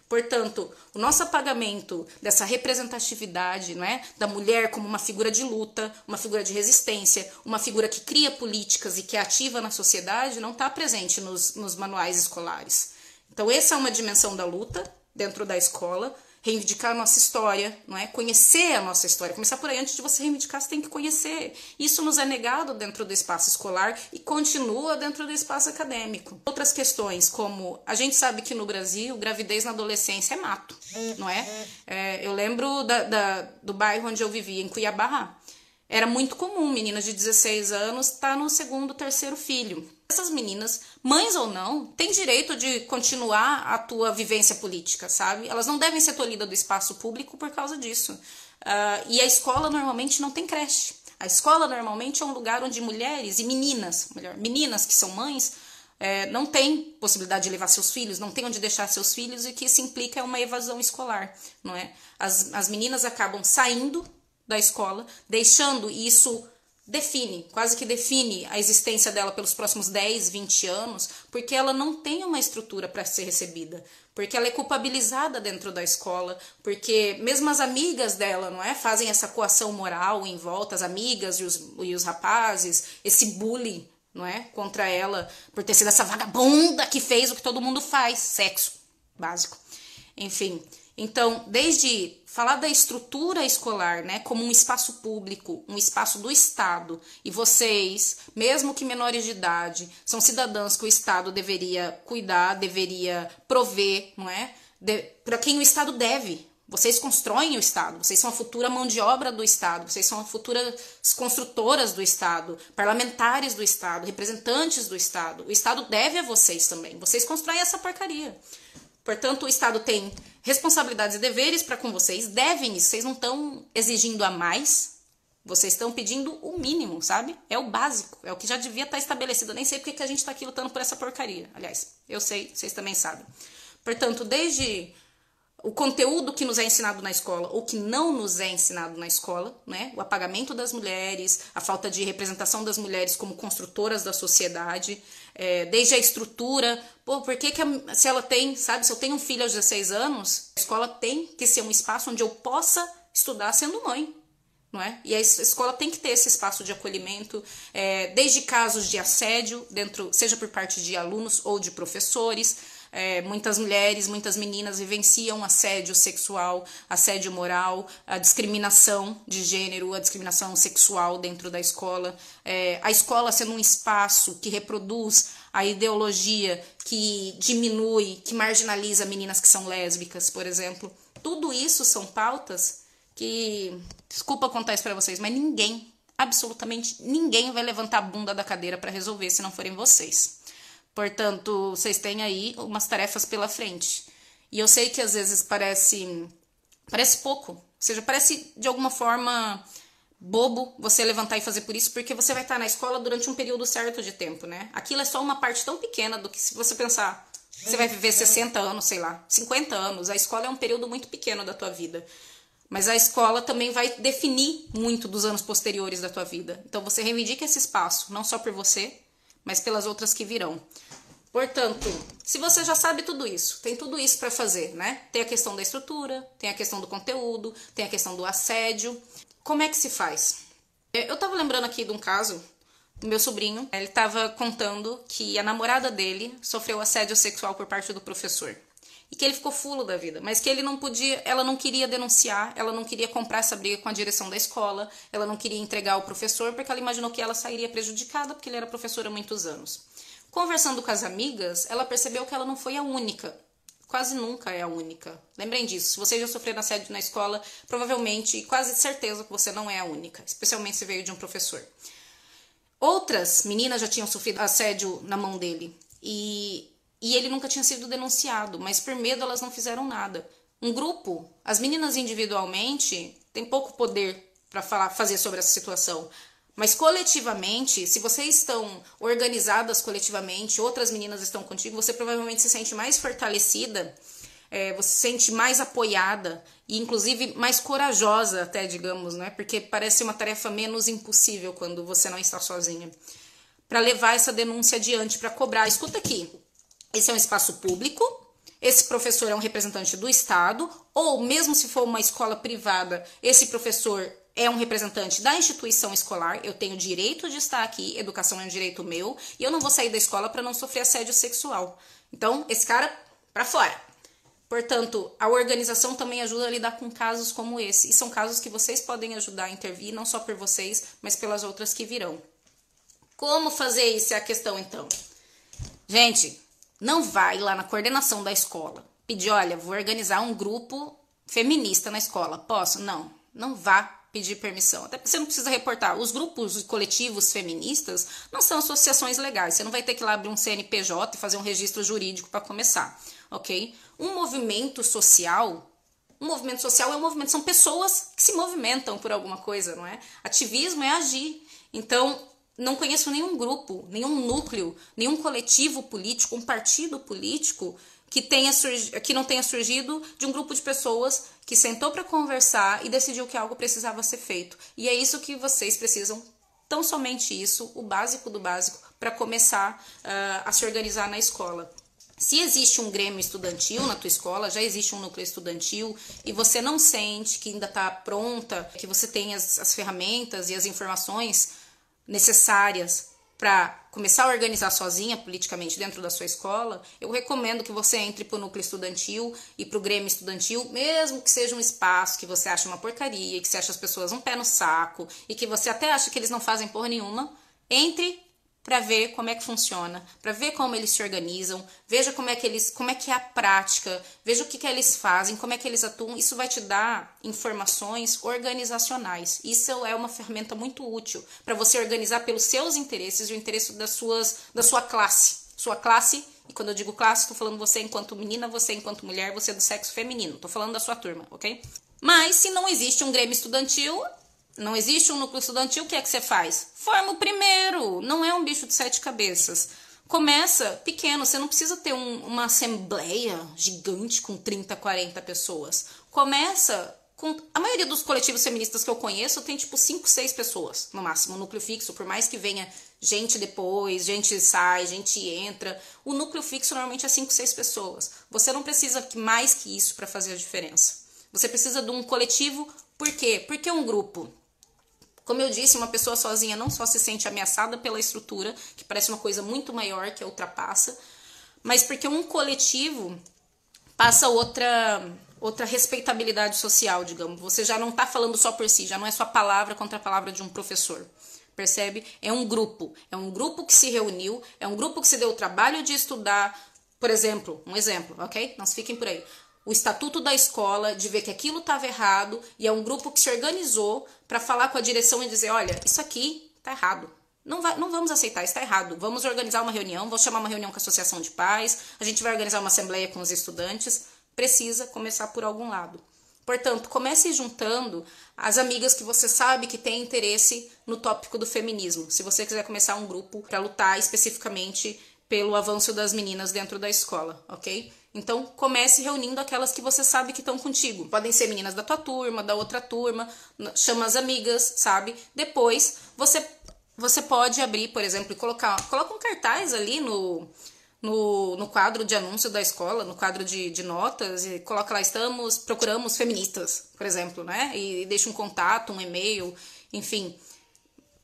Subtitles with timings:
[0.07, 5.91] Portanto, o nosso apagamento dessa representatividade não é, da mulher como uma figura de luta,
[6.07, 10.41] uma figura de resistência, uma figura que cria políticas e que é ativa na sociedade,
[10.41, 12.93] não está presente nos, nos manuais escolares.
[13.33, 17.97] Então, essa é uma dimensão da luta dentro da escola, reivindicar a nossa história, não
[17.97, 18.09] é?
[18.09, 19.35] Conhecer a nossa história.
[19.35, 21.55] Começar por aí, antes de você reivindicar, você tem que conhecer.
[21.79, 26.41] Isso nos é negado dentro do espaço escolar e continua dentro do espaço acadêmico.
[26.45, 30.77] Outras questões, como a gente sabe que no Brasil, gravidez na adolescência é mato,
[31.17, 31.47] não é?
[31.87, 35.39] é eu lembro da, da, do bairro onde eu vivia, em Cuiabá.
[35.89, 39.89] Era muito comum meninas de 16 anos estar tá no segundo, terceiro filho.
[40.13, 45.49] Essas meninas, mães ou não, têm direito de continuar a tua vivência política, sabe?
[45.49, 48.13] Elas não devem ser tolhidas do espaço público por causa disso.
[48.13, 50.95] Uh, e a escola normalmente não tem creche.
[51.19, 55.55] A escola normalmente é um lugar onde mulheres e meninas, melhor, meninas que são mães,
[55.99, 59.53] é, não têm possibilidade de levar seus filhos, não tem onde deixar seus filhos, e
[59.53, 61.93] que isso implica é uma evasão escolar, não é?
[62.19, 64.05] As, as meninas acabam saindo
[64.49, 66.47] da escola, deixando isso
[66.93, 71.95] define, quase que define a existência dela pelos próximos 10, 20 anos, porque ela não
[71.95, 73.83] tem uma estrutura para ser recebida,
[74.15, 79.09] porque ela é culpabilizada dentro da escola, porque mesmo as amigas dela, não é, fazem
[79.09, 84.27] essa coação moral em volta, as amigas e os, e os rapazes, esse bullying, não
[84.27, 88.19] é, contra ela por ter sido essa vagabunda que fez o que todo mundo faz,
[88.19, 88.73] sexo
[89.19, 89.57] básico.
[90.15, 90.63] Enfim,
[90.95, 96.99] então, desde falar da estrutura escolar, né, como um espaço público, um espaço do Estado,
[97.23, 103.31] e vocês, mesmo que menores de idade, são cidadãos que o Estado deveria cuidar, deveria
[103.47, 104.55] prover, não é?
[105.23, 106.51] Para quem o Estado deve.
[106.67, 110.19] Vocês constroem o Estado, vocês são a futura mão de obra do Estado, vocês são
[110.19, 110.75] as futuras
[111.15, 115.45] construtoras do Estado, parlamentares do Estado, representantes do Estado.
[115.47, 116.99] O Estado deve a vocês também.
[116.99, 118.35] Vocês constroem essa porcaria.
[119.05, 123.67] Portanto, o Estado tem responsabilidades e deveres para com vocês, devem isso, vocês não estão
[123.75, 124.93] exigindo a mais,
[125.45, 127.37] Vocês estão pedindo o mínimo, sabe?
[127.51, 129.51] É o básico, é o que já devia estar estabelecido.
[129.51, 131.51] Eu nem sei porque que a gente está aqui lutando por essa porcaria.
[131.53, 133.27] Aliás, eu sei, vocês também sabem.
[133.83, 134.95] Portanto, desde
[135.61, 139.07] o conteúdo que nos é ensinado na escola ou que não nos é ensinado na
[139.07, 139.93] escola, né?
[139.97, 145.03] O apagamento das mulheres, a falta de representação das mulheres como construtoras da sociedade,
[145.35, 146.83] é, desde a estrutura.
[147.05, 149.53] Pô, por que, que a, se ela tem, sabe, se eu tenho um filho aos
[149.53, 154.15] 16 anos, a escola tem que ser um espaço onde eu possa estudar sendo mãe.
[154.73, 154.99] Não é?
[155.05, 159.67] E a escola tem que ter esse espaço de acolhimento, é, desde casos de assédio,
[159.71, 162.57] dentro, seja por parte de alunos ou de professores,
[162.93, 169.99] é, muitas mulheres, muitas meninas vivenciam assédio sexual, assédio moral, a discriminação de gênero, a
[169.99, 172.15] discriminação sexual dentro da escola.
[172.45, 179.41] É, a escola sendo um espaço que reproduz a ideologia que diminui, que marginaliza meninas
[179.41, 180.93] que são lésbicas, por exemplo.
[181.23, 182.83] Tudo isso são pautas
[183.15, 188.45] que, desculpa contar isso para vocês, mas ninguém, absolutamente ninguém vai levantar a bunda da
[188.45, 190.42] cadeira para resolver se não forem vocês.
[190.95, 194.07] Portanto, vocês têm aí umas tarefas pela frente.
[194.51, 196.29] E eu sei que às vezes parece
[196.91, 199.65] parece pouco, ou seja, parece de alguma forma
[200.21, 203.35] bobo você levantar e fazer por isso, porque você vai estar na escola durante um
[203.35, 204.69] período certo de tempo, né?
[204.73, 208.13] Aquilo é só uma parte tão pequena do que se você pensar, você vai viver
[208.13, 211.71] 60 anos, sei lá, 50 anos, a escola é um período muito pequeno da tua
[211.71, 212.05] vida.
[212.69, 216.63] Mas a escola também vai definir muito dos anos posteriores da tua vida.
[216.67, 219.02] Então você reivindica esse espaço, não só por você,
[219.45, 220.61] mas pelas outras que virão.
[221.33, 221.89] Portanto,
[222.23, 225.03] se você já sabe tudo isso, tem tudo isso para fazer, né?
[225.11, 229.01] Tem a questão da estrutura, tem a questão do conteúdo, tem a questão do assédio.
[229.43, 230.41] Como é que se faz?
[230.93, 232.43] Eu tava lembrando aqui de um caso
[233.01, 233.67] do meu sobrinho.
[233.73, 238.55] Ele tava contando que a namorada dele sofreu assédio sexual por parte do professor.
[239.13, 241.87] E que ele ficou fulo da vida, mas que ele não podia, ela não queria
[241.87, 245.59] denunciar, ela não queria comprar essa briga com a direção da escola, ela não queria
[245.59, 249.11] entregar ao professor, porque ela imaginou que ela sairia prejudicada, porque ele era professor há
[249.11, 249.83] muitos anos.
[250.31, 253.39] Conversando com as amigas, ela percebeu que ela não foi a única.
[253.87, 255.21] Quase nunca é a única.
[255.37, 255.91] Lembrem disso.
[255.91, 259.79] Se você já sofreu assédio na escola, provavelmente e quase certeza que você não é
[259.79, 261.63] a única, especialmente se veio de um professor.
[262.81, 266.72] Outras meninas já tinham sofrido assédio na mão dele e,
[267.03, 270.25] e ele nunca tinha sido denunciado, mas por medo elas não fizeram nada.
[270.63, 276.09] Um grupo, as meninas individualmente, têm pouco poder para fazer sobre essa situação.
[276.55, 282.73] Mas coletivamente, se vocês estão organizadas coletivamente, outras meninas estão contigo, você provavelmente se sente
[282.73, 283.93] mais fortalecida,
[284.49, 289.31] é, você se sente mais apoiada e inclusive mais corajosa, até digamos, né?
[289.31, 292.89] Porque parece uma tarefa menos impossível quando você não está sozinha.
[293.69, 295.67] Para levar essa denúncia adiante, para cobrar.
[295.67, 296.31] Escuta aqui,
[296.93, 298.05] esse é um espaço público,
[298.61, 303.49] esse professor é um representante do Estado, ou mesmo se for uma escola privada, esse
[303.49, 308.45] professor é um representante da instituição escolar, eu tenho direito de estar aqui, educação é
[308.45, 311.79] um direito meu, e eu não vou sair da escola para não sofrer assédio sexual.
[312.13, 312.91] Então, esse cara
[313.33, 313.75] para fora.
[314.49, 318.51] Portanto, a organização também ajuda a lidar com casos como esse, e são casos que
[318.51, 322.23] vocês podem ajudar a intervir, não só por vocês, mas pelas outras que virão.
[323.17, 324.89] Como fazer isso é a questão então?
[325.89, 326.42] Gente,
[326.83, 331.99] não vai lá na coordenação da escola pedir, olha, vou organizar um grupo feminista na
[331.99, 332.39] escola.
[332.39, 332.81] Posso?
[332.81, 334.85] Não, não vá pedir permissão.
[334.85, 335.99] Até porque você não precisa reportar.
[335.99, 339.55] Os grupos coletivos feministas não são associações legais.
[339.55, 342.29] Você não vai ter que ir lá abrir um CNPJ e fazer um registro jurídico
[342.29, 343.75] para começar, ok?
[343.99, 345.71] Um movimento social.
[346.21, 349.85] Um movimento social é um movimento, são pessoas que se movimentam por alguma coisa, não
[349.85, 349.99] é?
[350.23, 351.45] Ativismo é agir.
[351.73, 352.17] Então,
[352.57, 357.77] não conheço nenhum grupo, nenhum núcleo, nenhum coletivo político, um partido político
[358.11, 358.53] que, tenha
[359.03, 363.27] que não tenha surgido de um grupo de pessoas que sentou para conversar e decidiu
[363.27, 364.59] que algo precisava ser feito.
[364.77, 366.23] E é isso que vocês precisam,
[366.69, 371.73] tão somente isso, o básico do básico, para começar uh, a se organizar na escola.
[372.19, 376.61] Se existe um grêmio estudantil na tua escola, já existe um núcleo estudantil e você
[376.61, 381.62] não sente que ainda está pronta, que você tem as, as ferramentas e as informações
[382.13, 387.97] necessárias para começar a organizar sozinha politicamente dentro da sua escola, eu recomendo que você
[387.97, 392.19] entre para o núcleo estudantil e para o grêmio estudantil, mesmo que seja um espaço
[392.19, 395.35] que você acha uma porcaria, que você acha as pessoas um pé no saco e
[395.35, 397.33] que você até acha que eles não fazem porra nenhuma,
[397.69, 398.23] entre
[398.63, 402.37] para ver como é que funciona, para ver como eles se organizam, veja como é
[402.37, 405.53] que eles, como é que é a prática, veja o que, que eles fazem, como
[405.53, 406.17] é que eles atuam.
[406.17, 409.41] Isso vai te dar informações organizacionais.
[409.43, 413.73] Isso é uma ferramenta muito útil para você organizar pelos seus interesses e o interesse
[413.73, 415.43] das suas, da sua classe.
[415.57, 419.33] Sua classe, e quando eu digo classe, estou falando você enquanto menina, você enquanto mulher,
[419.33, 420.37] você do sexo feminino.
[420.37, 421.63] Estou falando da sua turma, ok?
[422.01, 424.03] Mas se não existe um grêmio estudantil,
[424.57, 426.69] Não existe um núcleo estudantil, o que é que você faz?
[426.75, 429.71] Forma o primeiro, não é um bicho de sete cabeças.
[430.07, 435.87] Começa pequeno, você não precisa ter um, uma assembleia gigante com 30, 40 pessoas.
[436.11, 437.35] Começa com.
[437.55, 441.37] A maioria dos coletivos feministas que eu conheço tem tipo 5, 6 pessoas, no máximo,
[441.37, 445.81] um núcleo fixo, por mais que venha gente depois, gente sai, gente entra.
[446.05, 448.11] O núcleo fixo normalmente é 5, 6 pessoas.
[448.31, 450.97] Você não precisa mais que isso para fazer a diferença.
[451.33, 452.69] Você precisa de um coletivo,
[452.99, 453.43] por quê?
[453.47, 454.42] Porque é um grupo.
[455.25, 459.11] Como eu disse, uma pessoa sozinha não só se sente ameaçada pela estrutura, que parece
[459.11, 460.99] uma coisa muito maior que a ultrapassa,
[461.63, 463.19] mas porque um coletivo
[463.97, 465.03] passa outra
[465.41, 467.41] outra respeitabilidade social, digamos.
[467.41, 470.01] Você já não está falando só por si, já não é sua palavra contra a
[470.01, 471.05] palavra de um professor.
[471.57, 472.07] Percebe?
[472.23, 472.95] É um grupo.
[473.11, 475.93] É um grupo que se reuniu, é um grupo que se deu o trabalho de
[475.93, 476.57] estudar.
[477.01, 478.55] Por exemplo, um exemplo, ok?
[478.57, 479.25] Não se fiquem por aí
[479.65, 483.21] o estatuto da escola, de ver que aquilo estava errado, e é um grupo que
[483.21, 487.11] se organizou para falar com a direção e dizer: olha, isso aqui está errado.
[487.45, 488.97] Não, vai, não vamos aceitar, está errado.
[488.99, 492.23] Vamos organizar uma reunião, vou chamar uma reunião com a Associação de Pais, a gente
[492.23, 494.07] vai organizar uma assembleia com os estudantes.
[494.35, 496.01] Precisa começar por algum lado.
[496.47, 498.05] Portanto, comece juntando
[498.37, 502.11] as amigas que você sabe que têm interesse no tópico do feminismo.
[502.11, 506.91] Se você quiser começar um grupo para lutar especificamente pelo avanço das meninas dentro da
[506.91, 507.93] escola, ok?
[508.15, 511.09] Então, comece reunindo aquelas que você sabe que estão contigo.
[511.09, 513.27] Podem ser meninas da tua turma, da outra turma,
[513.75, 515.17] chama as amigas, sabe?
[515.35, 516.47] Depois, você
[516.97, 520.47] você pode abrir, por exemplo, e colocar, coloca um cartaz ali no,
[521.01, 525.01] no, no quadro de anúncio da escola, no quadro de, de notas, e coloca lá,
[525.01, 527.73] estamos, procuramos feministas, por exemplo, né?
[527.75, 529.55] E, e deixa um contato, um e-mail,
[529.93, 530.39] enfim.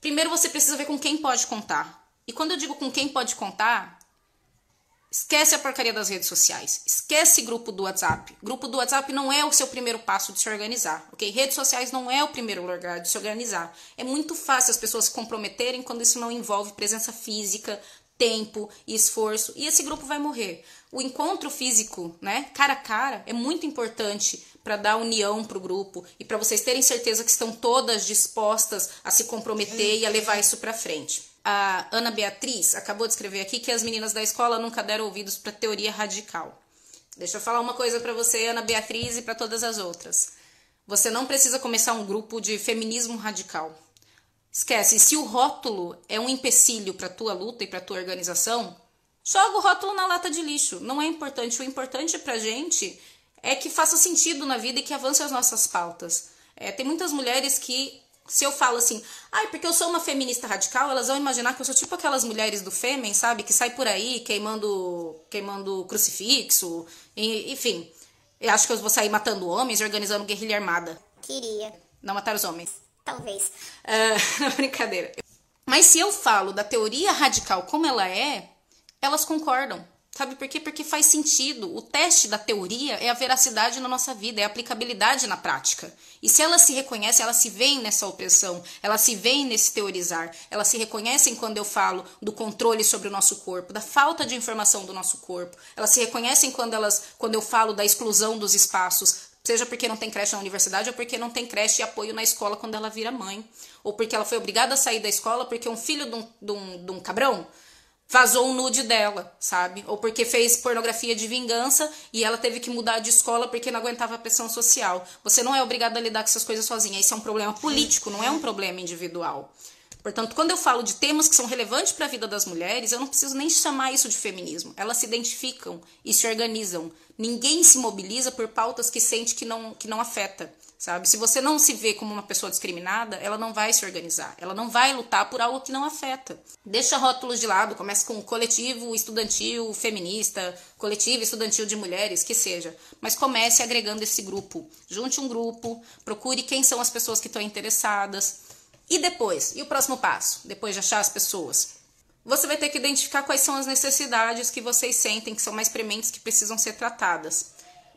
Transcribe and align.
Primeiro 0.01 0.31
você 0.31 0.49
precisa 0.49 0.77
ver 0.77 0.87
com 0.87 0.99
quem 0.99 1.19
pode 1.19 1.47
contar. 1.47 2.09
E 2.27 2.33
quando 2.33 2.53
eu 2.53 2.57
digo 2.57 2.75
com 2.75 2.91
quem 2.91 3.09
pode 3.09 3.37
contar, 3.37 3.98
Esquece 5.11 5.55
a 5.55 5.59
porcaria 5.59 5.93
das 5.93 6.11
redes 6.11 6.29
sociais. 6.29 6.83
Esquece 6.85 7.41
grupo 7.41 7.73
do 7.73 7.85
WhatsApp. 7.85 8.37
Grupo 8.43 8.69
do 8.69 8.77
WhatsApp 8.77 9.11
não 9.11 9.33
é 9.33 9.43
o 9.43 9.53
seu 9.53 9.67
primeiro 9.67 9.99
passo 10.01 10.35
de 10.35 10.41
se 10.41 10.51
organizar, 10.51 11.09
ok? 11.11 11.31
Redes 11.31 11.55
sociais 11.55 11.91
não 11.91 12.11
é 12.11 12.23
o 12.23 12.29
primeiro 12.29 12.61
lugar 12.61 13.01
de 13.01 13.09
se 13.09 13.17
organizar. 13.17 13.75
É 13.97 14.05
muito 14.05 14.35
fácil 14.35 14.71
as 14.71 14.77
pessoas 14.77 15.07
se 15.07 15.13
comprometerem 15.13 15.83
quando 15.83 16.03
isso 16.03 16.21
não 16.21 16.31
envolve 16.31 16.75
presença 16.75 17.11
física, 17.11 17.81
tempo 18.19 18.69
e 18.87 18.95
esforço. 18.95 19.55
E 19.57 19.67
esse 19.67 19.83
grupo 19.83 20.05
vai 20.05 20.19
morrer. 20.19 20.63
O 20.93 21.01
encontro 21.01 21.49
físico, 21.49 22.15
né, 22.21 22.51
cara 22.53 22.75
a 22.75 22.77
cara, 22.77 23.23
é 23.27 23.33
muito 23.33 23.65
importante 23.65 24.47
para 24.63 24.77
dar 24.77 24.97
união 24.99 25.43
para 25.43 25.57
o 25.57 25.61
grupo 25.61 26.05
e 26.21 26.25
para 26.25 26.37
vocês 26.37 26.61
terem 26.61 26.83
certeza 26.83 27.25
que 27.25 27.31
estão 27.31 27.51
todas 27.51 28.05
dispostas 28.05 28.91
a 29.03 29.11
se 29.11 29.25
comprometer 29.25 30.01
e 30.01 30.05
a 30.05 30.11
levar 30.11 30.39
isso 30.39 30.59
para 30.59 30.75
frente 30.75 31.28
a 31.51 31.89
Ana 31.93 32.11
Beatriz 32.11 32.75
acabou 32.75 33.07
de 33.07 33.15
escrever 33.15 33.41
aqui 33.41 33.59
que 33.59 33.73
as 33.73 33.83
meninas 33.83 34.13
da 34.13 34.23
escola 34.23 34.59
nunca 34.59 34.83
deram 34.83 35.07
ouvidos 35.07 35.39
para 35.39 35.51
teoria 35.51 35.91
radical. 35.91 36.61
Deixa 37.17 37.39
eu 37.39 37.41
falar 37.41 37.61
uma 37.61 37.73
coisa 37.73 37.99
para 38.01 38.13
você, 38.13 38.49
Ana 38.49 38.61
Beatriz, 38.61 39.17
e 39.17 39.23
para 39.23 39.35
todas 39.35 39.65
as 39.65 39.79
outras. 39.79 40.33
Você 40.87 41.09
não 41.09 41.25
precisa 41.25 41.59
começar 41.59 41.95
um 41.95 42.05
grupo 42.05 42.39
de 42.39 42.59
feminismo 42.59 43.17
radical. 43.17 43.75
Esquece, 44.53 45.01
se 45.01 45.17
o 45.17 45.25
rótulo 45.25 45.97
é 46.07 46.21
um 46.21 46.29
empecilho 46.29 46.93
para 46.93 47.09
tua 47.09 47.33
luta 47.33 47.65
e 47.65 47.67
para 47.67 47.81
tua 47.81 47.97
organização, 47.97 48.77
joga 49.25 49.57
o 49.57 49.63
rótulo 49.63 49.95
na 49.95 50.07
lata 50.07 50.31
de 50.31 50.43
lixo. 50.43 50.81
Não 50.81 51.01
é 51.01 51.07
importante. 51.07 51.63
O 51.63 51.65
importante 51.65 52.19
para 52.19 52.37
gente 52.37 53.01
é 53.43 53.55
que 53.55 53.71
faça 53.71 53.97
sentido 53.97 54.45
na 54.45 54.59
vida 54.59 54.81
e 54.81 54.83
que 54.83 54.93
avance 54.93 55.23
as 55.23 55.31
nossas 55.31 55.67
pautas. 55.67 56.29
É, 56.55 56.71
tem 56.71 56.85
muitas 56.85 57.11
mulheres 57.11 57.59
que 57.59 58.03
se 58.29 58.45
eu 58.45 58.53
falo 58.53 58.77
assim, 58.77 59.03
ai, 59.33 59.49
porque 59.49 59.67
eu 59.67 59.73
sou 59.73 59.89
uma 59.89 60.01
feminista 60.01 60.47
radical, 60.47 60.91
elas 60.91 61.09
vão 61.09 61.17
imaginar 61.17 61.55
que 61.55 61.63
eu 61.63 61.65
sou 61.65 61.75
tipo 61.75 61.95
aquelas 61.95 62.25
mulheres 62.25 62.61
do 62.61 62.71
Fêmen, 62.71 63.15
sabe? 63.15 63.43
Que 63.43 63.53
sai 63.53 63.71
por 63.71 63.89
aí 63.89 64.21
queimando, 64.21 65.17
queimando 65.31 65.85
crucifixo, 65.87 66.87
e, 67.17 67.51
enfim. 67.53 67.91
Eu 68.41 68.53
acho 68.53 68.67
que 68.67 68.73
eu 68.73 68.77
vou 68.77 68.91
sair 68.91 69.09
matando 69.09 69.49
homens 69.49 69.81
e 69.81 69.85
organizando 69.85 70.25
guerrilha 70.25 70.57
armada. 70.57 71.01
Queria. 71.23 71.73
Não 72.01 72.15
matar 72.15 72.37
os 72.37 72.45
homens. 72.45 72.71
Talvez. 73.05 73.51
Uh, 73.85 74.51
brincadeira. 74.57 75.13
Mas 75.67 75.87
se 75.87 75.99
eu 75.99 76.13
falo 76.13 76.53
da 76.53 76.63
teoria 76.63 77.11
radical 77.13 77.63
como 77.65 77.87
ela 77.87 78.09
é, 78.09 78.51
elas 79.03 79.25
concordam. 79.25 79.85
Sabe 80.19 80.35
por 80.35 80.49
quê? 80.49 80.59
Porque 80.59 80.83
faz 80.83 81.07
sentido. 81.07 81.73
O 81.77 81.81
teste 81.81 82.27
da 82.27 82.37
teoria 82.37 82.95
é 82.95 83.09
a 83.09 83.15
veracidade 83.15 83.79
na 83.79 83.87
nossa 83.87 84.13
vida, 84.13 84.41
é 84.41 84.43
a 84.43 84.49
aplicabilidade 84.49 85.29
na 85.29 85.37
prática. 85.37 85.95
E 86.21 86.29
se 86.29 86.43
elas 86.43 86.63
se 86.63 86.73
reconhecem, 86.73 87.23
elas 87.23 87.37
se 87.37 87.49
veem 87.49 87.81
nessa 87.81 88.05
opressão, 88.05 88.61
elas 88.83 89.01
se 89.01 89.15
veem 89.15 89.47
nesse 89.47 89.73
teorizar, 89.73 90.35
elas 90.51 90.67
se 90.67 90.77
reconhecem 90.77 91.37
quando 91.37 91.57
eu 91.57 91.65
falo 91.65 92.05
do 92.21 92.33
controle 92.33 92.83
sobre 92.83 93.07
o 93.07 93.13
nosso 93.13 93.37
corpo, 93.37 93.73
da 93.73 93.81
falta 93.81 94.27
de 94.27 94.35
informação 94.35 94.85
do 94.85 94.93
nosso 94.93 95.19
corpo. 95.19 95.57
Elas 95.77 95.91
se 95.91 96.01
reconhecem 96.01 96.51
quando 96.51 96.75
elas, 96.75 97.01
quando 97.17 97.37
eu 97.37 97.41
falo 97.41 97.73
da 97.73 97.85
exclusão 97.85 98.37
dos 98.37 98.57
espaços, 98.57 99.29
seja 99.45 99.67
porque 99.67 99.87
não 99.87 99.97
tem 99.97 100.11
creche 100.11 100.33
na 100.33 100.41
universidade 100.41 100.89
ou 100.89 100.97
porque 100.97 101.17
não 101.17 101.31
tem 101.31 101.47
creche 101.47 101.81
e 101.81 101.85
apoio 101.85 102.13
na 102.13 102.25
escola 102.25 102.57
quando 102.57 102.75
ela 102.75 102.91
vira 102.91 103.13
mãe, 103.13 103.49
ou 103.85 103.93
porque 103.93 104.17
ela 104.17 104.25
foi 104.25 104.39
obrigada 104.39 104.75
a 104.75 104.77
sair 104.77 104.99
da 104.99 105.09
escola 105.09 105.45
porque 105.45 105.69
um 105.69 105.77
filho 105.77 106.11
de 106.11 106.17
um, 106.17 106.29
de 106.43 106.51
um, 106.51 106.85
de 106.87 106.91
um 106.91 106.99
cabrão 106.99 107.47
vazou 108.09 108.47
um 108.47 108.55
nude 108.55 108.85
dela, 108.85 109.31
sabe? 109.39 109.85
Ou 109.87 109.99
porque 109.99 110.25
fez 110.25 110.57
pornografia 110.57 111.15
de 111.15 111.27
vingança 111.27 111.91
e 112.13 112.25
ela 112.25 112.39
teve 112.39 112.59
que 112.59 112.71
mudar 112.71 113.01
de 113.01 113.11
escola 113.11 113.49
porque 113.49 113.71
não 113.71 113.81
aguentava 113.81 114.15
a 114.15 114.19
pressão 114.19 114.49
social. 114.49 115.07
Você 115.23 115.43
não 115.43 115.55
é 115.55 115.63
obrigado 115.63 115.97
a 115.97 116.01
lidar 116.01 116.21
com 116.21 116.29
essas 116.29 116.45
coisas 116.45 116.65
sozinha. 116.65 116.99
Isso 116.99 117.13
é 117.13 117.17
um 117.17 117.21
problema 117.21 117.53
político, 117.53 118.11
não 118.11 118.25
é 118.25 118.31
um 118.31 118.39
problema 118.39 118.81
individual. 118.81 119.53
Portanto, 120.03 120.35
quando 120.35 120.51
eu 120.51 120.57
falo 120.57 120.83
de 120.83 120.95
temas 120.95 121.29
que 121.29 121.37
são 121.37 121.45
relevantes 121.45 121.93
para 121.93 122.07
a 122.07 122.09
vida 122.09 122.27
das 122.27 122.47
mulheres, 122.47 122.93
eu 122.93 123.01
não 123.01 123.07
preciso 123.07 123.37
nem 123.37 123.51
chamar 123.51 123.93
isso 123.93 124.09
de 124.09 124.17
feminismo. 124.17 124.73
Elas 124.77 124.97
se 124.97 125.07
identificam 125.07 125.81
e 126.03 126.15
se 126.15 126.27
organizam. 126.27 126.91
Ninguém 127.19 127.63
se 127.63 127.77
mobiliza 127.77 128.31
por 128.31 128.49
pautas 128.49 128.89
que 128.89 129.01
sente 129.01 129.35
que 129.35 129.45
não, 129.45 129.75
que 129.75 129.89
não 129.89 130.01
afeta 130.01 130.51
sabe? 130.79 131.09
Se 131.09 131.17
você 131.17 131.41
não 131.41 131.59
se 131.59 131.75
vê 131.75 131.93
como 131.93 132.13
uma 132.13 132.23
pessoa 132.23 132.49
discriminada, 132.49 133.17
ela 133.17 133.37
não 133.37 133.53
vai 133.53 133.73
se 133.73 133.85
organizar, 133.85 134.35
ela 134.39 134.55
não 134.55 134.71
vai 134.71 134.95
lutar 134.95 135.29
por 135.29 135.41
algo 135.41 135.61
que 135.61 135.73
não 135.73 135.85
afeta. 135.85 136.41
Deixa 136.65 136.97
rótulos 136.97 137.41
de 137.41 137.47
lado, 137.49 137.75
comece 137.75 138.05
com 138.07 138.23
coletivo 138.23 138.95
estudantil 138.95 139.75
feminista, 139.75 140.57
coletivo 140.79 141.25
estudantil 141.25 141.67
de 141.67 141.75
mulheres, 141.75 142.23
que 142.23 142.35
seja, 142.35 142.75
mas 143.01 143.17
comece 143.17 143.61
agregando 143.63 144.05
esse 144.05 144.23
grupo. 144.23 144.71
Junte 144.89 145.21
um 145.21 145.27
grupo, 145.27 145.83
procure 146.05 146.45
quem 146.45 146.63
são 146.63 146.81
as 146.81 146.91
pessoas 146.91 147.21
que 147.21 147.27
estão 147.27 147.43
interessadas. 147.43 148.47
E 148.89 148.99
depois, 149.01 149.55
e 149.57 149.61
o 149.61 149.67
próximo 149.67 149.99
passo, 149.99 150.47
depois 150.47 150.75
de 150.75 150.79
achar 150.79 151.01
as 151.01 151.09
pessoas? 151.11 151.77
Você 152.25 152.47
vai 152.47 152.57
ter 152.57 152.69
que 152.69 152.79
identificar 152.79 153.23
quais 153.23 153.41
são 153.41 153.57
as 153.57 153.67
necessidades 153.67 154.51
que 154.51 154.61
vocês 154.61 154.97
sentem 154.97 155.35
que 155.35 155.43
são 155.43 155.53
mais 155.53 155.69
prementes 155.69 156.11
que 156.11 156.21
precisam 156.21 156.57
ser 156.57 156.75
tratadas. 156.75 157.53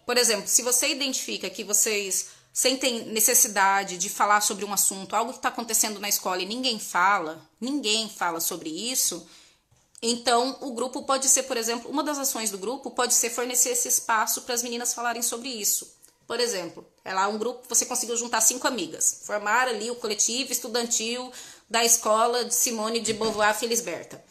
Por 0.05 0.17
exemplo, 0.17 0.47
se 0.47 0.61
você 0.61 0.87
identifica 0.87 1.49
que 1.49 1.63
vocês 1.63 2.27
sentem 2.53 3.05
necessidade 3.05 3.97
de 3.97 4.09
falar 4.09 4.41
sobre 4.41 4.65
um 4.65 4.73
assunto, 4.73 5.15
algo 5.15 5.31
que 5.31 5.39
está 5.39 5.49
acontecendo 5.49 5.99
na 5.99 6.09
escola 6.09 6.41
e 6.41 6.45
ninguém 6.45 6.79
fala, 6.79 7.47
ninguém 7.59 8.09
fala 8.09 8.39
sobre 8.39 8.69
isso, 8.69 9.25
então 10.01 10.57
o 10.61 10.73
grupo 10.73 11.03
pode 11.03 11.29
ser, 11.29 11.43
por 11.43 11.55
exemplo, 11.55 11.89
uma 11.89 12.03
das 12.03 12.17
ações 12.17 12.49
do 12.49 12.57
grupo 12.57 12.89
pode 12.89 13.13
ser 13.13 13.29
fornecer 13.29 13.69
esse 13.69 13.87
espaço 13.87 14.41
para 14.41 14.55
as 14.55 14.63
meninas 14.63 14.93
falarem 14.93 15.21
sobre 15.21 15.49
isso. 15.49 15.95
Por 16.25 16.39
exemplo, 16.39 16.85
é 17.03 17.13
lá 17.13 17.27
um 17.27 17.37
grupo, 17.37 17.67
você 17.67 17.85
conseguiu 17.85 18.17
juntar 18.17 18.41
cinco 18.41 18.67
amigas, 18.67 19.21
formar 19.25 19.67
ali 19.67 19.91
o 19.91 19.95
coletivo 19.95 20.51
estudantil 20.51 21.31
da 21.69 21.83
escola 21.85 22.45
de 22.45 22.55
Simone 22.55 22.99
de 22.99 23.13
Beauvoir 23.13 23.53
Felisberta. 23.53 24.23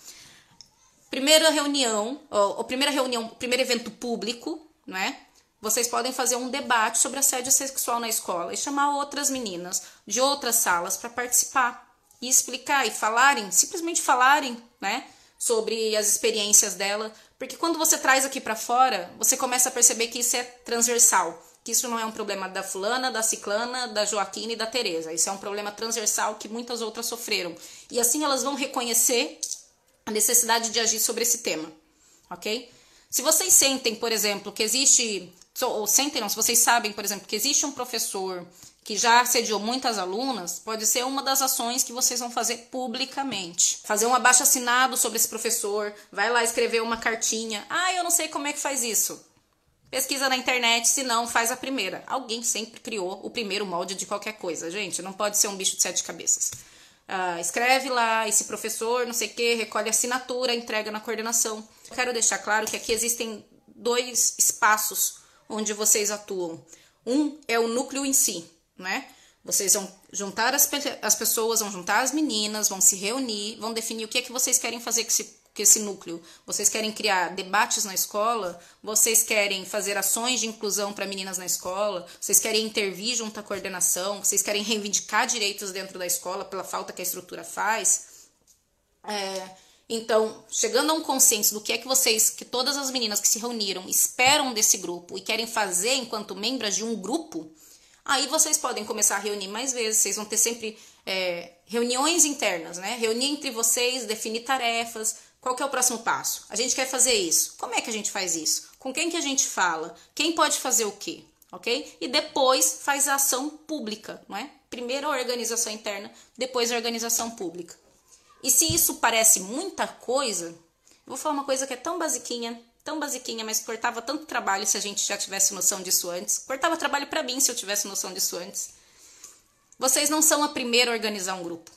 Primeira 1.10 1.50
reunião, 1.50 2.20
ou, 2.30 2.58
ou 2.58 2.64
primeira 2.64 2.90
reunião, 2.90 3.28
primeiro 3.28 3.62
evento 3.62 3.90
público, 3.90 4.66
não 4.86 4.96
é? 4.96 5.20
Vocês 5.60 5.86
podem 5.86 6.12
fazer 6.12 6.36
um 6.36 6.48
debate 6.48 6.98
sobre 6.98 7.18
assédio 7.18 7.52
sexual 7.52 8.00
na 8.00 8.08
escola 8.08 8.52
e 8.52 8.56
chamar 8.56 8.96
outras 8.96 9.28
meninas 9.28 9.82
de 10.06 10.20
outras 10.20 10.56
salas 10.56 10.96
para 10.96 11.10
participar 11.10 11.88
e 12.20 12.28
explicar 12.28 12.86
e 12.86 12.90
falarem, 12.90 13.50
simplesmente 13.50 14.00
falarem, 14.00 14.62
né, 14.80 15.06
sobre 15.38 15.96
as 15.96 16.06
experiências 16.06 16.74
dela, 16.74 17.12
porque 17.38 17.56
quando 17.56 17.78
você 17.78 17.96
traz 17.96 18.24
aqui 18.24 18.40
para 18.40 18.54
fora, 18.54 19.10
você 19.18 19.36
começa 19.36 19.70
a 19.70 19.72
perceber 19.72 20.08
que 20.08 20.18
isso 20.18 20.36
é 20.36 20.42
transversal, 20.42 21.42
que 21.64 21.72
isso 21.72 21.88
não 21.88 21.98
é 21.98 22.04
um 22.04 22.12
problema 22.12 22.48
da 22.48 22.62
fulana, 22.62 23.10
da 23.10 23.22
ciclana, 23.22 23.88
da 23.88 24.04
Joaquina 24.04 24.52
e 24.52 24.56
da 24.56 24.66
Teresa, 24.66 25.12
isso 25.12 25.28
é 25.28 25.32
um 25.32 25.38
problema 25.38 25.72
transversal 25.72 26.34
que 26.34 26.48
muitas 26.48 26.82
outras 26.82 27.06
sofreram. 27.06 27.54
E 27.90 27.98
assim 27.98 28.22
elas 28.22 28.42
vão 28.42 28.54
reconhecer 28.54 29.40
a 30.04 30.10
necessidade 30.10 30.70
de 30.70 30.80
agir 30.80 31.00
sobre 31.00 31.22
esse 31.22 31.38
tema, 31.38 31.72
OK? 32.30 32.70
Se 33.08 33.22
vocês 33.22 33.52
sentem, 33.52 33.96
por 33.96 34.12
exemplo, 34.12 34.52
que 34.52 34.62
existe 34.62 35.32
ou 35.68 35.86
sentem 35.86 36.20
não, 36.20 36.28
se 36.28 36.36
vocês 36.36 36.58
sabem, 36.58 36.92
por 36.92 37.04
exemplo, 37.04 37.26
que 37.26 37.36
existe 37.36 37.66
um 37.66 37.72
professor 37.72 38.46
que 38.82 38.96
já 38.96 39.20
assediou 39.20 39.60
muitas 39.60 39.98
alunas, 39.98 40.58
pode 40.58 40.86
ser 40.86 41.04
uma 41.04 41.22
das 41.22 41.42
ações 41.42 41.84
que 41.84 41.92
vocês 41.92 42.18
vão 42.18 42.30
fazer 42.30 42.68
publicamente. 42.70 43.78
Fazer 43.84 44.06
um 44.06 44.14
abaixo 44.14 44.42
assinado 44.42 44.96
sobre 44.96 45.18
esse 45.18 45.28
professor, 45.28 45.94
vai 46.10 46.30
lá 46.30 46.42
escrever 46.42 46.82
uma 46.82 46.96
cartinha. 46.96 47.64
Ah, 47.68 47.92
eu 47.94 48.02
não 48.02 48.10
sei 48.10 48.28
como 48.28 48.46
é 48.46 48.52
que 48.52 48.58
faz 48.58 48.82
isso. 48.82 49.24
Pesquisa 49.90 50.28
na 50.28 50.36
internet, 50.36 50.88
se 50.88 51.02
não, 51.02 51.26
faz 51.26 51.50
a 51.50 51.56
primeira. 51.56 52.02
Alguém 52.06 52.42
sempre 52.42 52.80
criou 52.80 53.20
o 53.22 53.30
primeiro 53.30 53.66
molde 53.66 53.94
de 53.94 54.06
qualquer 54.06 54.34
coisa, 54.34 54.70
gente. 54.70 55.02
Não 55.02 55.12
pode 55.12 55.36
ser 55.36 55.48
um 55.48 55.56
bicho 55.56 55.76
de 55.76 55.82
sete 55.82 56.02
cabeças. 56.02 56.52
Ah, 57.06 57.40
escreve 57.40 57.88
lá, 57.88 58.28
esse 58.28 58.44
professor, 58.44 59.04
não 59.04 59.12
sei 59.12 59.28
o 59.28 59.34
que, 59.34 59.54
recolhe 59.54 59.90
assinatura, 59.90 60.54
entrega 60.54 60.90
na 60.90 61.00
coordenação. 61.00 61.66
Quero 61.94 62.12
deixar 62.12 62.38
claro 62.38 62.66
que 62.66 62.76
aqui 62.76 62.92
existem 62.92 63.44
dois 63.66 64.34
espaços 64.38 65.19
onde 65.50 65.72
vocês 65.74 66.10
atuam. 66.10 66.64
Um 67.04 67.38
é 67.48 67.58
o 67.58 67.68
núcleo 67.68 68.06
em 68.06 68.12
si, 68.12 68.44
né? 68.78 69.06
Vocês 69.44 69.74
vão 69.74 69.90
juntar 70.12 70.54
as, 70.54 70.68
as 71.02 71.14
pessoas, 71.14 71.60
vão 71.60 71.72
juntar 71.72 72.02
as 72.02 72.12
meninas, 72.12 72.68
vão 72.68 72.80
se 72.80 72.96
reunir, 72.96 73.56
vão 73.56 73.72
definir 73.72 74.04
o 74.04 74.08
que 74.08 74.18
é 74.18 74.22
que 74.22 74.32
vocês 74.32 74.58
querem 74.58 74.80
fazer 74.80 75.02
com 75.04 75.08
esse, 75.08 75.24
com 75.24 75.62
esse 75.62 75.78
núcleo. 75.80 76.22
Vocês 76.46 76.68
querem 76.68 76.92
criar 76.92 77.34
debates 77.34 77.84
na 77.84 77.94
escola? 77.94 78.60
Vocês 78.82 79.22
querem 79.22 79.64
fazer 79.64 79.96
ações 79.96 80.40
de 80.40 80.46
inclusão 80.46 80.92
para 80.92 81.06
meninas 81.06 81.38
na 81.38 81.46
escola? 81.46 82.06
Vocês 82.20 82.38
querem 82.38 82.66
intervir 82.66 83.16
junto 83.16 83.40
à 83.40 83.42
coordenação? 83.42 84.22
Vocês 84.22 84.42
querem 84.42 84.62
reivindicar 84.64 85.26
direitos 85.26 85.72
dentro 85.72 85.98
da 85.98 86.06
escola 86.06 86.44
pela 86.44 86.64
falta 86.64 86.92
que 86.92 87.00
a 87.00 87.04
estrutura 87.04 87.42
faz? 87.42 88.28
É, 89.04 89.50
então, 89.92 90.44
chegando 90.48 90.90
a 90.92 90.94
um 90.94 91.00
consenso 91.00 91.52
do 91.52 91.60
que 91.60 91.72
é 91.72 91.78
que 91.78 91.88
vocês, 91.88 92.30
que 92.30 92.44
todas 92.44 92.78
as 92.78 92.92
meninas 92.92 93.18
que 93.18 93.26
se 93.26 93.40
reuniram 93.40 93.88
esperam 93.88 94.54
desse 94.54 94.78
grupo 94.78 95.18
e 95.18 95.20
querem 95.20 95.48
fazer 95.48 95.94
enquanto 95.94 96.36
membros 96.36 96.76
de 96.76 96.84
um 96.84 96.94
grupo, 96.94 97.50
aí 98.04 98.28
vocês 98.28 98.56
podem 98.56 98.84
começar 98.84 99.16
a 99.16 99.18
reunir 99.18 99.48
mais 99.48 99.72
vezes. 99.72 100.00
Vocês 100.00 100.14
vão 100.14 100.24
ter 100.24 100.36
sempre 100.36 100.78
é, 101.04 101.54
reuniões 101.66 102.24
internas, 102.24 102.78
né? 102.78 102.96
Reunir 103.00 103.32
entre 103.32 103.50
vocês, 103.50 104.06
definir 104.06 104.44
tarefas. 104.44 105.16
Qual 105.40 105.56
que 105.56 105.62
é 105.62 105.66
o 105.66 105.70
próximo 105.70 105.98
passo? 105.98 106.44
A 106.48 106.54
gente 106.54 106.72
quer 106.72 106.86
fazer 106.86 107.14
isso. 107.14 107.54
Como 107.58 107.74
é 107.74 107.80
que 107.80 107.90
a 107.90 107.92
gente 107.92 108.12
faz 108.12 108.36
isso? 108.36 108.70
Com 108.78 108.92
quem 108.92 109.10
que 109.10 109.16
a 109.16 109.20
gente 109.20 109.44
fala? 109.44 109.96
Quem 110.14 110.36
pode 110.36 110.56
fazer 110.60 110.84
o 110.84 110.92
quê? 110.92 111.24
Ok? 111.50 111.96
E 112.00 112.06
depois 112.06 112.78
faz 112.84 113.08
a 113.08 113.16
ação 113.16 113.50
pública, 113.50 114.22
não 114.28 114.36
é? 114.36 114.48
Primeiro 114.70 115.08
a 115.08 115.18
organização 115.18 115.72
interna, 115.72 116.12
depois 116.38 116.70
a 116.70 116.76
organização 116.76 117.32
pública. 117.32 117.74
E 118.42 118.50
se 118.50 118.72
isso 118.72 118.94
parece 118.94 119.40
muita 119.40 119.86
coisa, 119.86 120.46
eu 120.46 120.56
vou 121.06 121.16
falar 121.16 121.34
uma 121.34 121.44
coisa 121.44 121.66
que 121.66 121.74
é 121.74 121.76
tão 121.76 121.98
basiquinha, 121.98 122.60
tão 122.82 122.98
basiquinha, 122.98 123.44
mas 123.44 123.60
cortava 123.60 124.00
tanto 124.00 124.26
trabalho 124.26 124.66
se 124.66 124.76
a 124.76 124.80
gente 124.80 125.06
já 125.06 125.16
tivesse 125.16 125.52
noção 125.52 125.82
disso 125.82 126.10
antes. 126.10 126.38
Cortava 126.38 126.76
trabalho 126.76 127.06
para 127.06 127.22
mim 127.22 127.40
se 127.40 127.50
eu 127.50 127.54
tivesse 127.54 127.86
noção 127.86 128.12
disso 128.12 128.36
antes. 128.36 128.70
Vocês 129.78 130.10
não 130.10 130.22
são 130.22 130.42
a 130.42 130.48
primeira 130.48 130.90
a 130.90 130.94
organizar 130.94 131.34
um 131.34 131.42
grupo. 131.42 131.70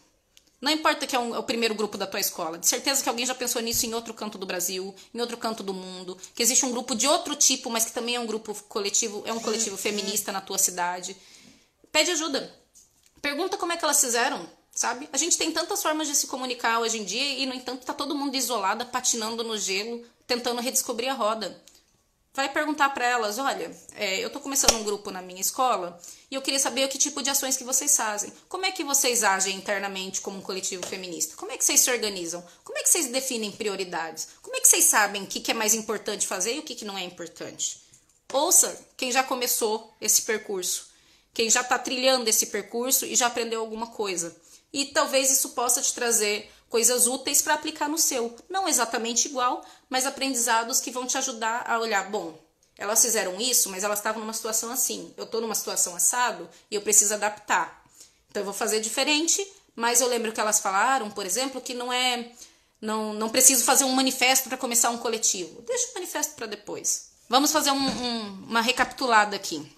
Não 0.63 0.71
importa 0.71 1.05
que 1.05 1.13
é, 1.13 1.19
um, 1.19 1.35
é, 1.35 1.39
o 1.39 1.43
primeiro 1.43 1.75
grupo 1.75 1.97
da 1.97 2.07
tua 2.07 2.21
escola. 2.21 2.57
De 2.57 2.65
certeza 2.65 3.03
que 3.03 3.09
alguém 3.09 3.25
já 3.25 3.35
pensou 3.35 3.61
nisso 3.61 3.85
em 3.85 3.93
outro 3.93 4.13
canto 4.13 4.37
do 4.37 4.45
Brasil, 4.45 4.95
em 5.13 5.19
outro 5.19 5.35
canto 5.35 5.61
do 5.61 5.73
mundo. 5.73 6.17
Que 6.33 6.41
existe 6.41 6.65
um 6.65 6.71
grupo 6.71 6.95
de 6.95 7.05
outro 7.05 7.35
tipo, 7.35 7.69
mas 7.69 7.83
que 7.83 7.91
também 7.91 8.15
é 8.15 8.19
um 8.19 8.25
grupo 8.25 8.53
coletivo, 8.69 9.23
é 9.25 9.33
um 9.33 9.39
coletivo 9.41 9.75
feminista 9.77 10.31
na 10.31 10.39
tua 10.39 10.57
cidade. 10.57 11.17
Pede 11.91 12.11
ajuda. 12.11 12.53
Pergunta 13.21 13.57
como 13.57 13.73
é 13.73 13.77
que 13.77 13.83
elas 13.83 13.99
fizeram 13.99 14.49
sabe? 14.73 15.07
A 15.13 15.17
gente 15.17 15.37
tem 15.37 15.51
tantas 15.51 15.81
formas 15.81 16.07
de 16.07 16.15
se 16.15 16.27
comunicar 16.27 16.79
hoje 16.79 16.97
em 16.97 17.03
dia 17.03 17.39
e, 17.39 17.45
no 17.45 17.53
entanto, 17.53 17.85
tá 17.85 17.93
todo 17.93 18.15
mundo 18.15 18.35
isolada, 18.35 18.85
patinando 18.85 19.43
no 19.43 19.57
gelo, 19.57 20.03
tentando 20.25 20.61
redescobrir 20.61 21.09
a 21.09 21.13
roda. 21.13 21.61
Vai 22.35 22.51
perguntar 22.51 22.89
para 22.89 23.05
elas, 23.05 23.37
olha, 23.37 23.71
é, 23.95 24.17
eu 24.17 24.27
tô 24.31 24.39
começando 24.39 24.73
um 24.73 24.83
grupo 24.83 25.11
na 25.11 25.21
minha 25.21 25.39
escola 25.39 26.01
e 26.31 26.35
eu 26.35 26.41
queria 26.41 26.59
saber 26.59 26.87
que 26.87 26.97
tipo 26.97 27.21
de 27.21 27.29
ações 27.29 27.55
que 27.55 27.63
vocês 27.63 27.95
fazem. 27.95 28.33
Como 28.49 28.65
é 28.65 28.71
que 28.71 28.83
vocês 28.83 29.23
agem 29.23 29.55
internamente 29.55 30.19
como 30.19 30.39
um 30.39 30.41
coletivo 30.41 30.83
feminista? 30.87 31.35
Como 31.35 31.51
é 31.51 31.57
que 31.59 31.63
vocês 31.63 31.81
se 31.81 31.91
organizam? 31.91 32.43
Como 32.63 32.75
é 32.79 32.81
que 32.81 32.89
vocês 32.89 33.11
definem 33.11 33.51
prioridades? 33.51 34.29
Como 34.41 34.55
é 34.55 34.59
que 34.59 34.67
vocês 34.67 34.85
sabem 34.85 35.21
o 35.23 35.27
que, 35.27 35.41
que 35.41 35.51
é 35.51 35.53
mais 35.53 35.75
importante 35.75 36.25
fazer 36.25 36.55
e 36.55 36.59
o 36.59 36.63
que, 36.63 36.73
que 36.73 36.85
não 36.85 36.97
é 36.97 37.03
importante? 37.03 37.83
Ouça 38.31 38.83
quem 38.97 39.11
já 39.11 39.23
começou 39.23 39.93
esse 40.01 40.23
percurso, 40.23 40.87
quem 41.35 41.51
já 41.51 41.61
está 41.61 41.77
trilhando 41.77 42.27
esse 42.27 42.47
percurso 42.47 43.05
e 43.05 43.15
já 43.15 43.27
aprendeu 43.27 43.59
alguma 43.59 43.85
coisa 43.85 44.35
e 44.73 44.85
talvez 44.85 45.29
isso 45.31 45.49
possa 45.49 45.81
te 45.81 45.93
trazer 45.93 46.51
coisas 46.67 47.05
úteis 47.05 47.41
para 47.41 47.53
aplicar 47.53 47.87
no 47.87 47.99
seu. 47.99 48.35
Não 48.49 48.67
exatamente 48.67 49.27
igual, 49.27 49.63
mas 49.87 50.07
aprendizados 50.07 50.81
que 50.81 50.89
vão 50.89 51.05
te 51.05 51.15
ajudar 51.19 51.63
a 51.69 51.79
olhar, 51.79 52.09
bom, 52.09 52.35
elas 52.75 53.01
fizeram 53.01 53.39
isso, 53.39 53.69
mas 53.69 53.83
elas 53.83 53.99
estavam 53.99 54.19
numa 54.19 54.33
situação 54.33 54.71
assim. 54.71 55.13
Eu 55.15 55.25
estou 55.25 55.39
numa 55.39 55.53
situação 55.53 55.95
assado 55.95 56.49
e 56.71 56.75
eu 56.75 56.81
preciso 56.81 57.13
adaptar. 57.13 57.83
Então 58.29 58.41
eu 58.41 58.45
vou 58.45 58.53
fazer 58.53 58.79
diferente, 58.79 59.47
mas 59.75 60.01
eu 60.01 60.07
lembro 60.07 60.31
que 60.31 60.39
elas 60.39 60.59
falaram, 60.59 61.11
por 61.11 61.25
exemplo, 61.25 61.61
que 61.61 61.75
não 61.75 61.93
é 61.93 62.31
não, 62.81 63.13
não 63.13 63.29
preciso 63.29 63.63
fazer 63.63 63.85
um 63.85 63.91
manifesto 63.91 64.49
para 64.49 64.57
começar 64.57 64.89
um 64.89 64.97
coletivo. 64.97 65.61
Deixa 65.61 65.91
o 65.91 65.93
manifesto 65.93 66.33
para 66.33 66.47
depois. 66.47 67.11
Vamos 67.29 67.51
fazer 67.51 67.71
um, 67.71 67.87
um, 67.87 68.45
uma 68.49 68.61
recapitulada 68.61 69.35
aqui. 69.35 69.71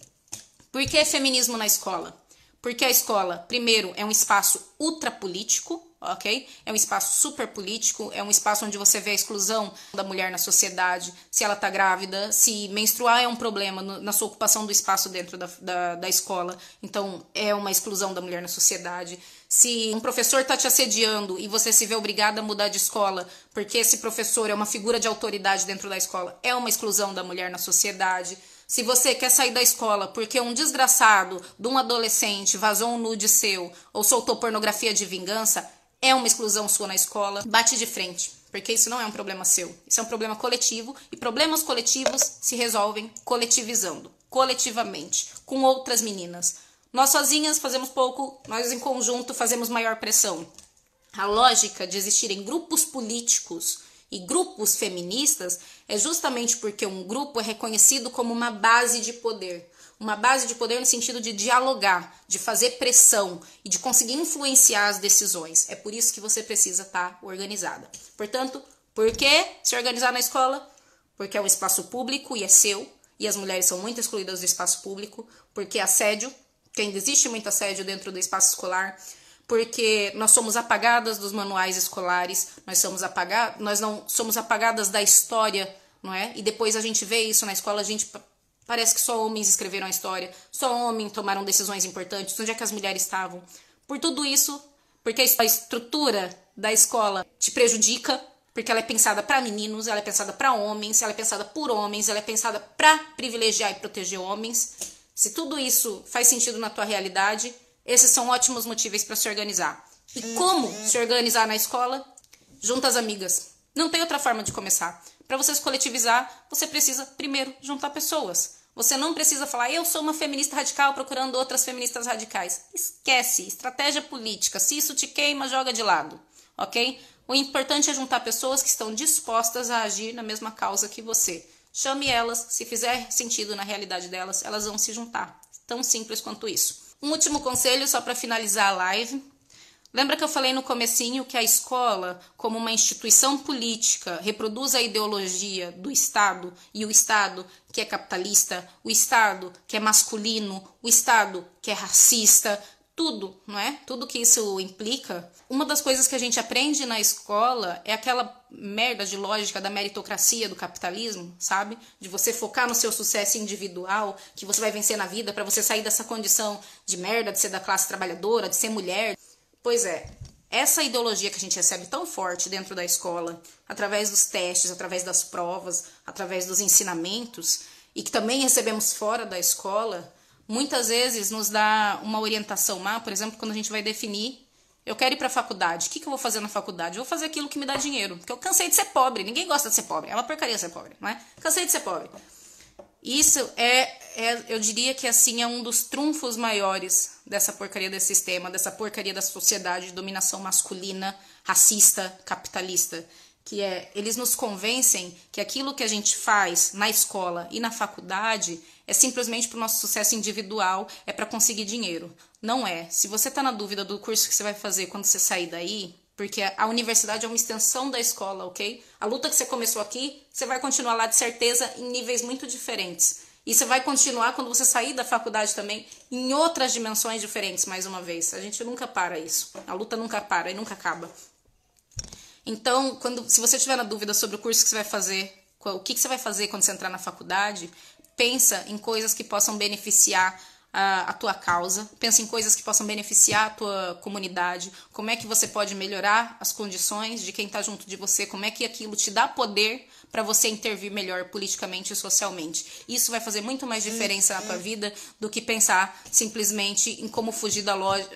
Por 0.72 0.84
que 0.88 1.06
feminismo 1.06 1.58
na 1.58 1.66
escola? 1.66 2.18
Porque 2.66 2.84
a 2.84 2.90
escola, 2.90 3.46
primeiro, 3.48 3.94
é 3.96 4.04
um 4.04 4.10
espaço 4.10 4.60
ultrapolítico, 4.80 5.88
ok? 6.02 6.50
É 6.66 6.72
um 6.72 6.76
espaço 6.76 7.22
super 7.22 7.50
político, 7.50 8.10
é 8.12 8.24
um 8.24 8.32
espaço 8.32 8.66
onde 8.66 8.76
você 8.76 9.00
vê 9.00 9.12
a 9.12 9.14
exclusão 9.14 9.72
da 9.94 10.04
mulher 10.04 10.32
na 10.32 10.40
sociedade, 10.40 11.14
se 11.30 11.44
ela 11.44 11.56
tá 11.56 11.70
grávida, 11.70 12.32
se 12.32 12.68
menstruar 12.70 13.22
é 13.22 13.28
um 13.28 13.36
problema 13.36 13.84
no, 13.84 14.02
na 14.02 14.12
sua 14.12 14.30
ocupação 14.30 14.66
do 14.66 14.72
espaço 14.72 15.10
dentro 15.10 15.38
da, 15.38 15.48
da, 15.62 15.94
da, 15.94 16.10
escola, 16.10 16.58
então 16.82 17.24
é 17.36 17.54
uma 17.54 17.70
exclusão 17.70 18.16
da 18.16 18.20
mulher 18.20 18.42
na 18.42 18.48
sociedade. 18.48 19.20
Se 19.48 19.92
um 19.94 20.00
professor 20.00 20.44
tá 20.44 20.58
te 20.58 20.66
assediando 20.66 21.38
e 21.38 21.48
você 21.48 21.72
se 21.72 21.86
vê 21.86 21.94
obrigada 21.94 22.42
a 22.42 22.44
mudar 22.44 22.70
de 22.70 22.78
escola 22.78 23.30
porque 23.54 23.78
esse 23.78 24.00
professor 24.00 24.50
é 24.50 24.56
uma 24.56 24.66
figura 24.66 25.00
de 25.00 25.08
autoridade 25.08 25.68
dentro 25.68 25.88
da 25.88 25.98
escola, 25.98 26.36
é 26.42 26.56
uma 26.56 26.68
exclusão 26.68 27.14
da 27.14 27.24
mulher 27.24 27.52
na 27.52 27.60
sociedade. 27.60 28.36
Se 28.68 28.82
você 28.82 29.14
quer 29.14 29.30
sair 29.30 29.52
da 29.52 29.62
escola 29.62 30.08
porque 30.08 30.42
um 30.42 30.54
desgraçado 30.54 31.40
de 31.58 31.68
um 31.68 31.78
adolescente 31.78 32.58
vazou 32.58 32.90
um 32.90 32.98
nude 32.98 33.30
seu 33.30 33.72
ou 33.94 34.04
soltou 34.04 34.38
pornografia 34.38 34.92
de 34.92 35.06
vingança, 35.06 35.70
é 36.02 36.16
uma 36.16 36.26
exclusão 36.26 36.68
sua 36.68 36.88
na 36.88 36.96
escola, 36.96 37.44
bate 37.46 37.78
de 37.78 37.86
frente, 37.86 38.32
porque 38.52 38.74
isso 38.74 38.90
não 38.90 39.00
é 39.00 39.06
um 39.06 39.12
problema 39.12 39.46
seu. 39.46 39.76
Isso 39.88 40.00
é 40.00 40.04
um 40.04 40.08
problema 40.08 40.36
coletivo 40.36 40.96
e 41.12 41.18
problemas 41.18 41.62
coletivos 41.62 42.22
se 42.42 42.56
resolvem 42.56 43.12
coletivizando, 43.24 44.12
coletivamente, 44.30 45.30
com 45.46 45.62
outras 45.62 46.02
meninas. 46.02 46.56
Nós 46.92 47.12
sozinhas 47.12 47.60
fazemos 47.60 47.90
pouco, 47.90 48.42
nós 48.48 48.72
em 48.72 48.80
conjunto 48.80 49.34
fazemos 49.34 49.70
maior 49.70 49.98
pressão. 49.98 50.48
A 51.14 51.26
lógica 51.28 51.86
de 51.86 51.98
existirem 51.98 52.44
grupos 52.44 52.84
políticos 52.84 53.80
e 54.16 54.20
grupos 54.20 54.78
feministas 54.78 55.60
é 55.90 55.98
justamente 55.98 56.56
porque 56.56 56.86
um 56.86 57.04
grupo 57.04 57.38
é 57.38 57.44
reconhecido 57.44 58.10
como 58.10 58.34
uma 58.34 58.50
base 58.50 59.02
de 59.02 59.12
poder. 59.12 59.70
Uma 60.00 60.16
base 60.16 60.48
de 60.48 60.56
poder 60.56 60.80
no 60.80 60.86
sentido 60.86 61.20
de 61.20 61.34
dialogar, 61.34 62.24
de 62.26 62.40
fazer 62.40 62.72
pressão 62.78 63.42
e 63.64 63.68
de 63.68 63.78
conseguir 63.78 64.14
influenciar 64.14 64.88
as 64.88 65.00
decisões. 65.00 65.70
É 65.70 65.76
por 65.76 65.94
isso 65.94 66.14
que 66.14 66.22
você 66.22 66.42
precisa 66.42 66.84
estar 66.84 67.20
organizada. 67.22 67.92
Portanto, 68.16 68.64
por 68.94 69.12
que 69.12 69.46
se 69.62 69.76
organizar 69.76 70.14
na 70.14 70.20
escola? 70.20 70.66
Porque 71.18 71.38
é 71.38 71.42
um 71.42 71.46
espaço 71.46 71.84
público 71.84 72.38
e 72.38 72.44
é 72.46 72.48
seu, 72.48 72.90
e 73.20 73.28
as 73.28 73.36
mulheres 73.36 73.66
são 73.66 73.80
muito 73.80 74.00
excluídas 74.00 74.40
do 74.40 74.46
espaço 74.46 74.82
público, 74.82 75.28
porque 75.54 75.78
assédio, 75.78 76.34
que 76.72 76.82
ainda 76.82 76.98
existe 76.98 77.28
muito 77.28 77.50
assédio 77.50 77.84
dentro 77.84 78.14
do 78.14 78.20
espaço 78.20 78.52
escolar, 78.52 78.98
porque 79.48 80.12
nós 80.16 80.32
somos 80.32 80.56
apagadas 80.56 81.18
dos 81.18 81.32
manuais 81.32 81.78
escolares, 81.78 82.50
nós 82.66 82.80
somos 82.80 83.04
apagadas, 83.04 83.60
nós 83.60 83.80
não 83.80 84.04
somos 84.08 84.38
apagadas 84.38 84.90
da 84.90 85.02
história, 85.02 85.74
não 86.02 86.14
é? 86.14 86.34
E 86.36 86.42
depois 86.42 86.76
a 86.76 86.82
gente 86.82 87.06
vê 87.06 87.22
isso 87.24 87.46
na 87.46 87.54
escola, 87.54 87.82
a 87.82 87.84
gente 87.84 88.12
parece 88.66 88.96
que 88.96 89.02
só 89.02 89.24
homens 89.24 89.48
escreveram 89.48 89.88
a 89.88 89.90
história, 89.90 90.32
só 90.52 90.76
homens 90.88 91.12
tomaram 91.12 91.44
decisões 91.44 91.86
importantes, 91.86 92.40
onde 92.40 92.52
é 92.52 92.56
que 92.56 92.64
as 92.64 92.72
mulheres 92.72 93.04
estavam? 93.04 93.42
Por 93.88 94.00
tudo 94.00 94.26
isso, 94.26 94.62
porque 95.04 95.22
a 95.22 95.46
estrutura 95.46 96.36
da 96.58 96.74
escola 96.74 97.26
te 97.38 97.52
prejudica, 97.52 98.20
porque 98.54 98.72
ela 98.72 98.80
é 98.80 98.84
pensada 98.84 99.22
para 99.22 99.42
meninos, 99.42 99.86
ela 99.86 100.00
é 100.00 100.02
pensada 100.02 100.34
para 100.34 100.54
homens, 100.54 101.02
ela 101.02 101.12
é 101.12 101.16
pensada 101.16 101.46
por 101.46 101.70
homens, 101.70 102.10
ela 102.10 102.20
é 102.20 102.22
pensada 102.22 102.60
para 102.60 102.98
privilegiar 103.16 103.72
e 103.72 103.76
proteger 103.76 104.20
homens. 104.20 104.96
Se 105.14 105.32
tudo 105.32 105.60
isso 105.60 106.04
faz 106.08 106.28
sentido 106.28 106.58
na 106.58 106.70
tua 106.70 106.86
realidade, 106.86 107.54
esses 107.86 108.12
são 108.12 108.30
ótimos 108.30 108.66
motivos 108.66 109.04
para 109.04 109.16
se 109.16 109.30
organizar. 109.30 109.86
E 110.16 110.22
como 110.34 110.72
se 110.88 110.98
organizar 110.98 111.48
na 111.48 111.56
escola? 111.56 112.06
Junta 112.60 112.88
as 112.88 112.96
amigas. 112.96 113.52
Não 113.76 113.90
tem 113.90 114.02
outra 114.02 114.18
forma 114.18 114.42
de 114.42 114.52
começar. 114.52 115.04
Para 115.28 115.38
você 115.38 115.54
se 115.54 115.62
coletivizar, 115.62 116.46
você 116.50 116.66
precisa 116.68 117.06
primeiro 117.06 117.54
juntar 117.62 117.90
pessoas. 117.90 118.56
Você 118.76 118.98
não 118.98 119.14
precisa 119.14 119.48
falar, 119.48 119.72
eu 119.72 119.86
sou 119.86 120.02
uma 120.02 120.14
feminista 120.14 120.56
radical 120.56 120.94
procurando 120.94 121.36
outras 121.36 121.64
feministas 121.64 122.06
radicais. 122.06 122.66
Esquece, 122.74 123.48
estratégia 123.48 124.02
política. 124.02 124.60
Se 124.60 124.78
isso 124.78 124.94
te 124.94 125.08
queima, 125.08 125.48
joga 125.48 125.72
de 125.72 125.82
lado, 125.82 126.20
ok? 126.58 127.00
O 127.28 127.34
importante 127.34 127.90
é 127.90 127.94
juntar 127.94 128.20
pessoas 128.20 128.62
que 128.62 128.70
estão 128.70 128.94
dispostas 128.94 129.70
a 129.70 129.84
agir 129.84 130.14
na 130.14 130.22
mesma 130.22 130.52
causa 130.52 130.90
que 130.90 131.02
você. 131.02 131.48
Chame 131.72 132.08
elas, 132.08 132.48
se 132.50 132.66
fizer 132.66 133.12
sentido 133.12 133.56
na 133.56 133.64
realidade 133.64 134.08
delas, 134.10 134.44
elas 134.44 134.66
vão 134.66 134.78
se 134.78 134.94
juntar. 134.94 135.40
Tão 135.66 135.82
simples 135.82 136.22
quanto 136.22 136.48
isso. 136.48 136.85
Um 137.02 137.12
último 137.12 137.42
conselho 137.42 137.88
só 137.88 138.02
para 138.02 138.16
finalizar 138.16 138.70
a 138.70 138.76
live. 138.76 139.24
Lembra 139.94 140.18
que 140.18 140.24
eu 140.24 140.28
falei 140.28 140.52
no 140.52 140.62
comecinho 140.62 141.24
que 141.24 141.38
a 141.38 141.44
escola, 141.44 142.20
como 142.36 142.58
uma 142.58 142.72
instituição 142.72 143.38
política, 143.38 144.20
reproduz 144.22 144.76
a 144.76 144.82
ideologia 144.82 145.72
do 145.72 145.90
Estado 145.90 146.54
e 146.74 146.86
o 146.86 146.92
Estado 146.92 147.46
que 147.72 147.80
é 147.80 147.86
capitalista, 147.86 148.68
o 148.84 148.90
Estado 148.92 149.54
que 149.66 149.78
é 149.78 149.80
masculino, 149.80 150.62
o 150.82 150.90
Estado 150.90 151.48
que 151.62 151.72
é 151.72 151.74
racista, 151.74 152.62
tudo, 152.96 153.42
não 153.46 153.60
é? 153.60 153.80
Tudo 153.86 154.08
que 154.08 154.20
isso 154.20 154.60
implica. 154.60 155.30
Uma 155.50 155.66
das 155.66 155.82
coisas 155.82 156.08
que 156.08 156.16
a 156.16 156.20
gente 156.20 156.40
aprende 156.40 156.86
na 156.86 157.00
escola 157.00 157.82
é 157.84 157.94
aquela 157.94 158.44
merda 158.50 159.06
de 159.06 159.18
lógica 159.18 159.60
da 159.60 159.70
meritocracia 159.70 160.48
do 160.48 160.56
capitalismo, 160.56 161.36
sabe? 161.38 161.78
De 162.00 162.08
você 162.08 162.32
focar 162.32 162.68
no 162.68 162.74
seu 162.74 162.92
sucesso 162.92 163.38
individual, 163.38 164.16
que 164.36 164.46
você 164.46 164.62
vai 164.62 164.72
vencer 164.72 164.98
na 164.98 165.06
vida 165.06 165.34
para 165.34 165.44
você 165.44 165.62
sair 165.62 165.82
dessa 165.82 166.06
condição 166.06 166.60
de 166.86 166.96
merda, 166.96 167.34
de 167.34 167.40
ser 167.40 167.50
da 167.50 167.60
classe 167.60 167.88
trabalhadora, 167.88 168.48
de 168.48 168.56
ser 168.56 168.70
mulher. 168.70 169.18
Pois 169.62 169.84
é, 169.84 170.10
essa 170.50 170.82
ideologia 170.82 171.30
que 171.30 171.36
a 171.36 171.40
gente 171.40 171.58
recebe 171.58 171.88
tão 171.88 172.06
forte 172.06 172.48
dentro 172.48 172.74
da 172.74 172.86
escola, 172.86 173.42
através 173.68 174.10
dos 174.10 174.26
testes, 174.26 174.72
através 174.72 175.04
das 175.04 175.22
provas, 175.22 175.86
através 176.06 176.46
dos 176.46 176.62
ensinamentos, 176.62 177.62
e 177.94 178.02
que 178.02 178.12
também 178.12 178.40
recebemos 178.40 178.94
fora 178.94 179.26
da 179.26 179.38
escola, 179.38 180.14
muitas 180.48 180.88
vezes 180.88 181.32
nos 181.32 181.50
dá 181.50 182.00
uma 182.04 182.20
orientação 182.20 182.80
má, 182.80 183.00
por 183.00 183.14
exemplo, 183.14 183.38
quando 183.38 183.52
a 183.52 183.56
gente 183.56 183.72
vai 183.72 183.82
definir 183.82 184.46
eu 184.86 184.96
quero 184.96 185.16
ir 185.16 185.18
para 185.18 185.28
a 185.28 185.32
faculdade. 185.32 185.88
O 185.88 185.90
que, 185.90 186.00
que 186.00 186.06
eu 186.06 186.12
vou 186.12 186.20
fazer 186.20 186.40
na 186.40 186.48
faculdade? 186.48 186.98
Eu 186.98 187.04
vou 187.04 187.10
fazer 187.10 187.26
aquilo 187.26 187.50
que 187.50 187.58
me 187.58 187.66
dá 187.66 187.76
dinheiro. 187.76 188.18
Porque 188.18 188.32
eu 188.32 188.38
cansei 188.38 188.70
de 188.70 188.76
ser 188.76 188.86
pobre. 188.86 189.24
Ninguém 189.24 189.48
gosta 189.48 189.68
de 189.68 189.76
ser 189.76 189.84
pobre. 189.84 190.12
É 190.12 190.14
uma 190.14 190.24
porcaria 190.24 190.58
ser 190.58 190.70
pobre, 190.70 190.96
não 191.02 191.10
é? 191.10 191.20
Cansei 191.42 191.66
de 191.66 191.72
ser 191.72 191.80
pobre. 191.80 192.08
Isso 193.02 193.40
é, 193.58 193.82
é, 194.16 194.46
eu 194.48 194.60
diria 194.60 194.94
que 194.94 195.08
assim 195.08 195.42
é 195.42 195.48
um 195.48 195.64
dos 195.64 195.84
trunfos 195.84 196.38
maiores 196.38 197.18
dessa 197.26 197.54
porcaria 197.54 197.90
desse 197.90 198.08
sistema, 198.08 198.50
dessa 198.50 198.72
porcaria 198.72 199.14
da 199.14 199.22
sociedade 199.22 199.88
de 199.88 199.92
dominação 199.92 200.40
masculina, 200.40 201.16
racista, 201.44 202.20
capitalista 202.24 203.04
que 203.46 203.62
é 203.62 203.92
eles 203.94 204.18
nos 204.18 204.34
convencem 204.34 205.16
que 205.32 205.40
aquilo 205.40 205.76
que 205.76 205.84
a 205.84 205.88
gente 205.88 206.18
faz 206.18 206.74
na 206.74 206.90
escola 206.90 207.48
e 207.52 207.60
na 207.60 207.70
faculdade 207.70 208.60
é 208.88 208.94
simplesmente 208.94 209.48
para 209.48 209.58
o 209.58 209.60
nosso 209.60 209.80
sucesso 209.80 210.16
individual, 210.16 210.88
é 211.06 211.14
para 211.14 211.28
conseguir 211.28 211.64
dinheiro. 211.64 212.14
Não 212.42 212.66
é. 212.66 212.90
Se 212.90 213.08
você 213.08 213.30
está 213.30 213.44
na 213.44 213.52
dúvida 213.52 213.86
do 213.86 214.00
curso 214.00 214.28
que 214.28 214.34
você 214.34 214.44
vai 214.44 214.56
fazer 214.56 214.88
quando 214.88 215.06
você 215.06 215.20
sair 215.20 215.48
daí, 215.48 215.96
porque 216.18 216.42
a 216.42 216.66
universidade 216.66 217.26
é 217.26 217.28
uma 217.28 217.36
extensão 217.36 217.92
da 217.92 218.00
escola, 218.00 218.46
ok? 218.46 218.84
A 219.00 219.06
luta 219.06 219.30
que 219.30 219.36
você 219.36 219.46
começou 219.46 219.82
aqui, 219.82 220.24
você 220.32 220.46
vai 220.46 220.60
continuar 220.60 220.96
lá 220.96 221.06
de 221.06 221.16
certeza 221.16 221.72
em 221.78 221.90
níveis 221.90 222.22
muito 222.22 222.48
diferentes. 222.48 223.26
E 223.46 223.54
você 223.54 223.66
vai 223.66 223.82
continuar 223.82 224.34
quando 224.34 224.48
você 224.48 224.66
sair 224.66 224.94
da 224.94 225.04
faculdade 225.04 225.54
também 225.54 225.86
em 226.10 226.34
outras 226.34 226.74
dimensões 226.74 227.22
diferentes, 227.22 227.66
mais 227.66 227.86
uma 227.86 228.02
vez. 228.02 228.34
A 228.34 228.42
gente 228.42 228.64
nunca 228.64 228.88
para 228.88 229.20
isso. 229.20 229.52
A 229.68 229.74
luta 229.74 229.96
nunca 229.96 230.20
para 230.20 230.50
e 230.50 230.54
nunca 230.56 230.74
acaba. 230.74 231.12
Então, 232.46 232.96
quando, 232.98 233.28
se 233.30 233.42
você 233.42 233.58
tiver 233.58 233.76
na 233.76 233.84
dúvida 233.84 234.14
sobre 234.14 234.36
o 234.36 234.40
curso 234.40 234.64
que 234.64 234.70
você 234.70 234.76
vai 234.76 234.84
fazer, 234.84 235.34
o 235.60 235.80
que, 235.80 235.94
que 235.94 236.00
você 236.00 236.08
vai 236.08 236.20
fazer 236.20 236.48
quando 236.48 236.62
você 236.62 236.72
entrar 236.72 236.90
na 236.90 237.00
faculdade, 237.00 237.72
pensa 238.16 238.64
em 238.68 238.78
coisas 238.78 239.14
que 239.14 239.24
possam 239.24 239.58
beneficiar 239.58 240.40
a, 240.72 241.10
a, 241.10 241.14
tua 241.14 241.34
causa, 241.34 241.90
pensa 242.00 242.22
em 242.22 242.28
coisas 242.28 242.56
que 242.56 242.62
possam 242.62 242.86
beneficiar 242.86 243.48
a 243.48 243.50
tua 243.50 244.00
comunidade, 244.02 244.72
como 244.92 245.10
é 245.10 245.16
que 245.16 245.26
você 245.26 245.48
pode 245.48 245.74
melhorar 245.74 246.38
as 246.40 246.52
condições 246.52 247.22
de 247.22 247.32
quem 247.32 247.48
está 247.48 247.62
junto 247.62 247.88
de 247.88 247.96
você, 247.96 248.26
como 248.26 248.46
é 248.46 248.52
que 248.52 248.66
aquilo 248.66 248.96
te 248.96 249.10
dá 249.10 249.28
poder 249.28 249.88
para 250.16 250.24
você 250.24 250.48
intervir 250.48 250.90
melhor 250.94 251.26
politicamente 251.26 251.92
e 251.92 251.96
socialmente. 251.96 252.66
Isso 252.88 253.12
vai 253.12 253.20
fazer 253.20 253.42
muito 253.42 253.68
mais 253.68 253.84
diferença 253.84 254.34
na 254.34 254.42
tua 254.44 254.56
vida 254.56 254.94
do 255.20 255.30
que 255.30 255.42
pensar 255.42 256.02
simplesmente 256.10 257.04
em 257.04 257.08
como 257.10 257.34
fugir 257.34 257.64
da, 257.64 257.76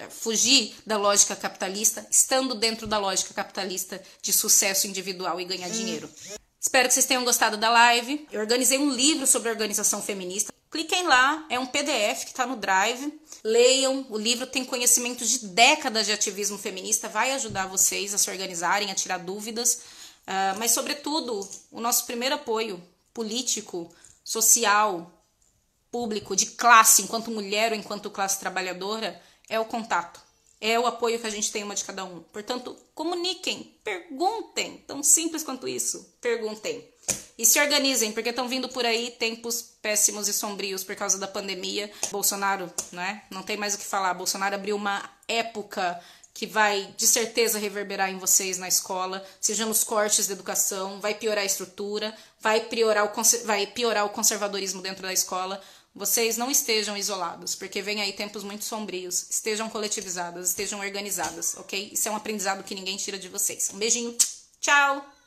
fugir 0.09 0.73
da 0.85 0.95
lógica 0.97 1.35
capitalista, 1.35 2.07
estando 2.09 2.55
dentro 2.55 2.87
da 2.87 2.97
lógica 2.97 3.33
capitalista 3.33 4.01
de 4.21 4.31
sucesso 4.31 4.87
individual 4.87 5.41
e 5.41 5.43
ganhar 5.43 5.69
dinheiro. 5.69 6.09
Espero 6.57 6.87
que 6.87 6.93
vocês 6.93 7.05
tenham 7.05 7.25
gostado 7.25 7.57
da 7.57 7.69
live. 7.69 8.25
Eu 8.31 8.39
organizei 8.39 8.77
um 8.77 8.89
livro 8.89 9.27
sobre 9.27 9.49
organização 9.49 10.01
feminista. 10.01 10.53
Cliquem 10.71 11.03
lá, 11.05 11.45
é 11.49 11.59
um 11.59 11.65
PDF 11.65 12.23
que 12.23 12.31
está 12.31 12.47
no 12.47 12.55
Drive. 12.55 13.11
Leiam, 13.43 14.05
o 14.09 14.17
livro 14.17 14.47
tem 14.47 14.63
conhecimento 14.63 15.25
de 15.25 15.47
décadas 15.47 16.05
de 16.05 16.13
ativismo 16.13 16.57
feminista, 16.57 17.09
vai 17.09 17.31
ajudar 17.33 17.67
vocês 17.67 18.13
a 18.13 18.17
se 18.17 18.31
organizarem, 18.31 18.89
a 18.89 18.95
tirar 18.95 19.17
dúvidas. 19.17 19.98
Uh, 20.27 20.57
mas, 20.59 20.71
sobretudo, 20.71 21.47
o 21.71 21.79
nosso 21.79 22.05
primeiro 22.05 22.35
apoio 22.35 22.81
político, 23.13 23.93
social, 24.23 25.11
público, 25.91 26.35
de 26.35 26.47
classe, 26.47 27.01
enquanto 27.01 27.31
mulher 27.31 27.71
ou 27.71 27.77
enquanto 27.77 28.09
classe 28.09 28.39
trabalhadora, 28.39 29.19
é 29.47 29.59
o 29.59 29.65
contato. 29.65 30.21
É 30.61 30.77
o 30.77 30.85
apoio 30.85 31.19
que 31.19 31.27
a 31.27 31.29
gente 31.29 31.51
tem 31.51 31.63
uma 31.63 31.73
de 31.73 31.85
cada 31.85 32.03
um. 32.03 32.21
Portanto, 32.21 32.77
comuniquem, 32.93 33.73
perguntem. 33.83 34.83
Tão 34.85 35.01
simples 35.01 35.43
quanto 35.43 35.67
isso. 35.67 36.13
Perguntem. 36.19 36.87
E 37.37 37.45
se 37.45 37.59
organizem, 37.59 38.11
porque 38.11 38.29
estão 38.29 38.49
vindo 38.49 38.67
por 38.67 38.85
aí 38.85 39.11
tempos 39.11 39.61
péssimos 39.81 40.27
e 40.27 40.33
sombrios 40.33 40.83
por 40.83 40.95
causa 40.97 41.17
da 41.17 41.27
pandemia. 41.27 41.89
Bolsonaro, 42.11 42.71
né? 42.91 43.23
Não 43.29 43.41
tem 43.41 43.55
mais 43.55 43.73
o 43.73 43.77
que 43.77 43.85
falar. 43.85 44.13
Bolsonaro 44.13 44.55
abriu 44.55 44.75
uma 44.75 45.09
época 45.25 45.97
que 46.39 46.47
vai 46.47 46.93
de 46.95 47.05
certeza 47.05 47.59
reverberar 47.59 48.09
em 48.09 48.17
vocês 48.17 48.57
na 48.57 48.69
escola, 48.69 49.21
seja 49.41 49.65
nos 49.65 49.83
cortes 49.83 50.25
da 50.25 50.33
educação, 50.33 51.01
vai 51.01 51.13
piorar 51.13 51.43
a 51.43 51.45
estrutura, 51.45 52.15
vai 52.39 52.61
piorar 52.61 53.03
o, 53.03 53.23
vai 53.43 53.67
piorar 53.67 54.05
o 54.05 54.09
conservadorismo 54.09 54.81
dentro 54.81 55.01
da 55.01 55.11
escola. 55.11 55.61
Vocês 55.93 56.37
não 56.37 56.49
estejam 56.49 56.95
isolados, 56.95 57.55
porque 57.55 57.81
vem 57.81 57.99
aí 57.99 58.13
tempos 58.13 58.41
muito 58.41 58.63
sombrios. 58.63 59.29
Estejam 59.29 59.69
coletivizadas, 59.69 60.51
estejam 60.51 60.79
organizadas, 60.79 61.57
ok? 61.57 61.89
Isso 61.91 62.07
é 62.07 62.11
um 62.11 62.15
aprendizado 62.15 62.63
que 62.63 62.73
ninguém 62.73 62.95
tira 62.95 63.19
de 63.19 63.27
vocês. 63.27 63.69
Um 63.73 63.77
beijinho, 63.77 64.15
tchau! 64.61 65.18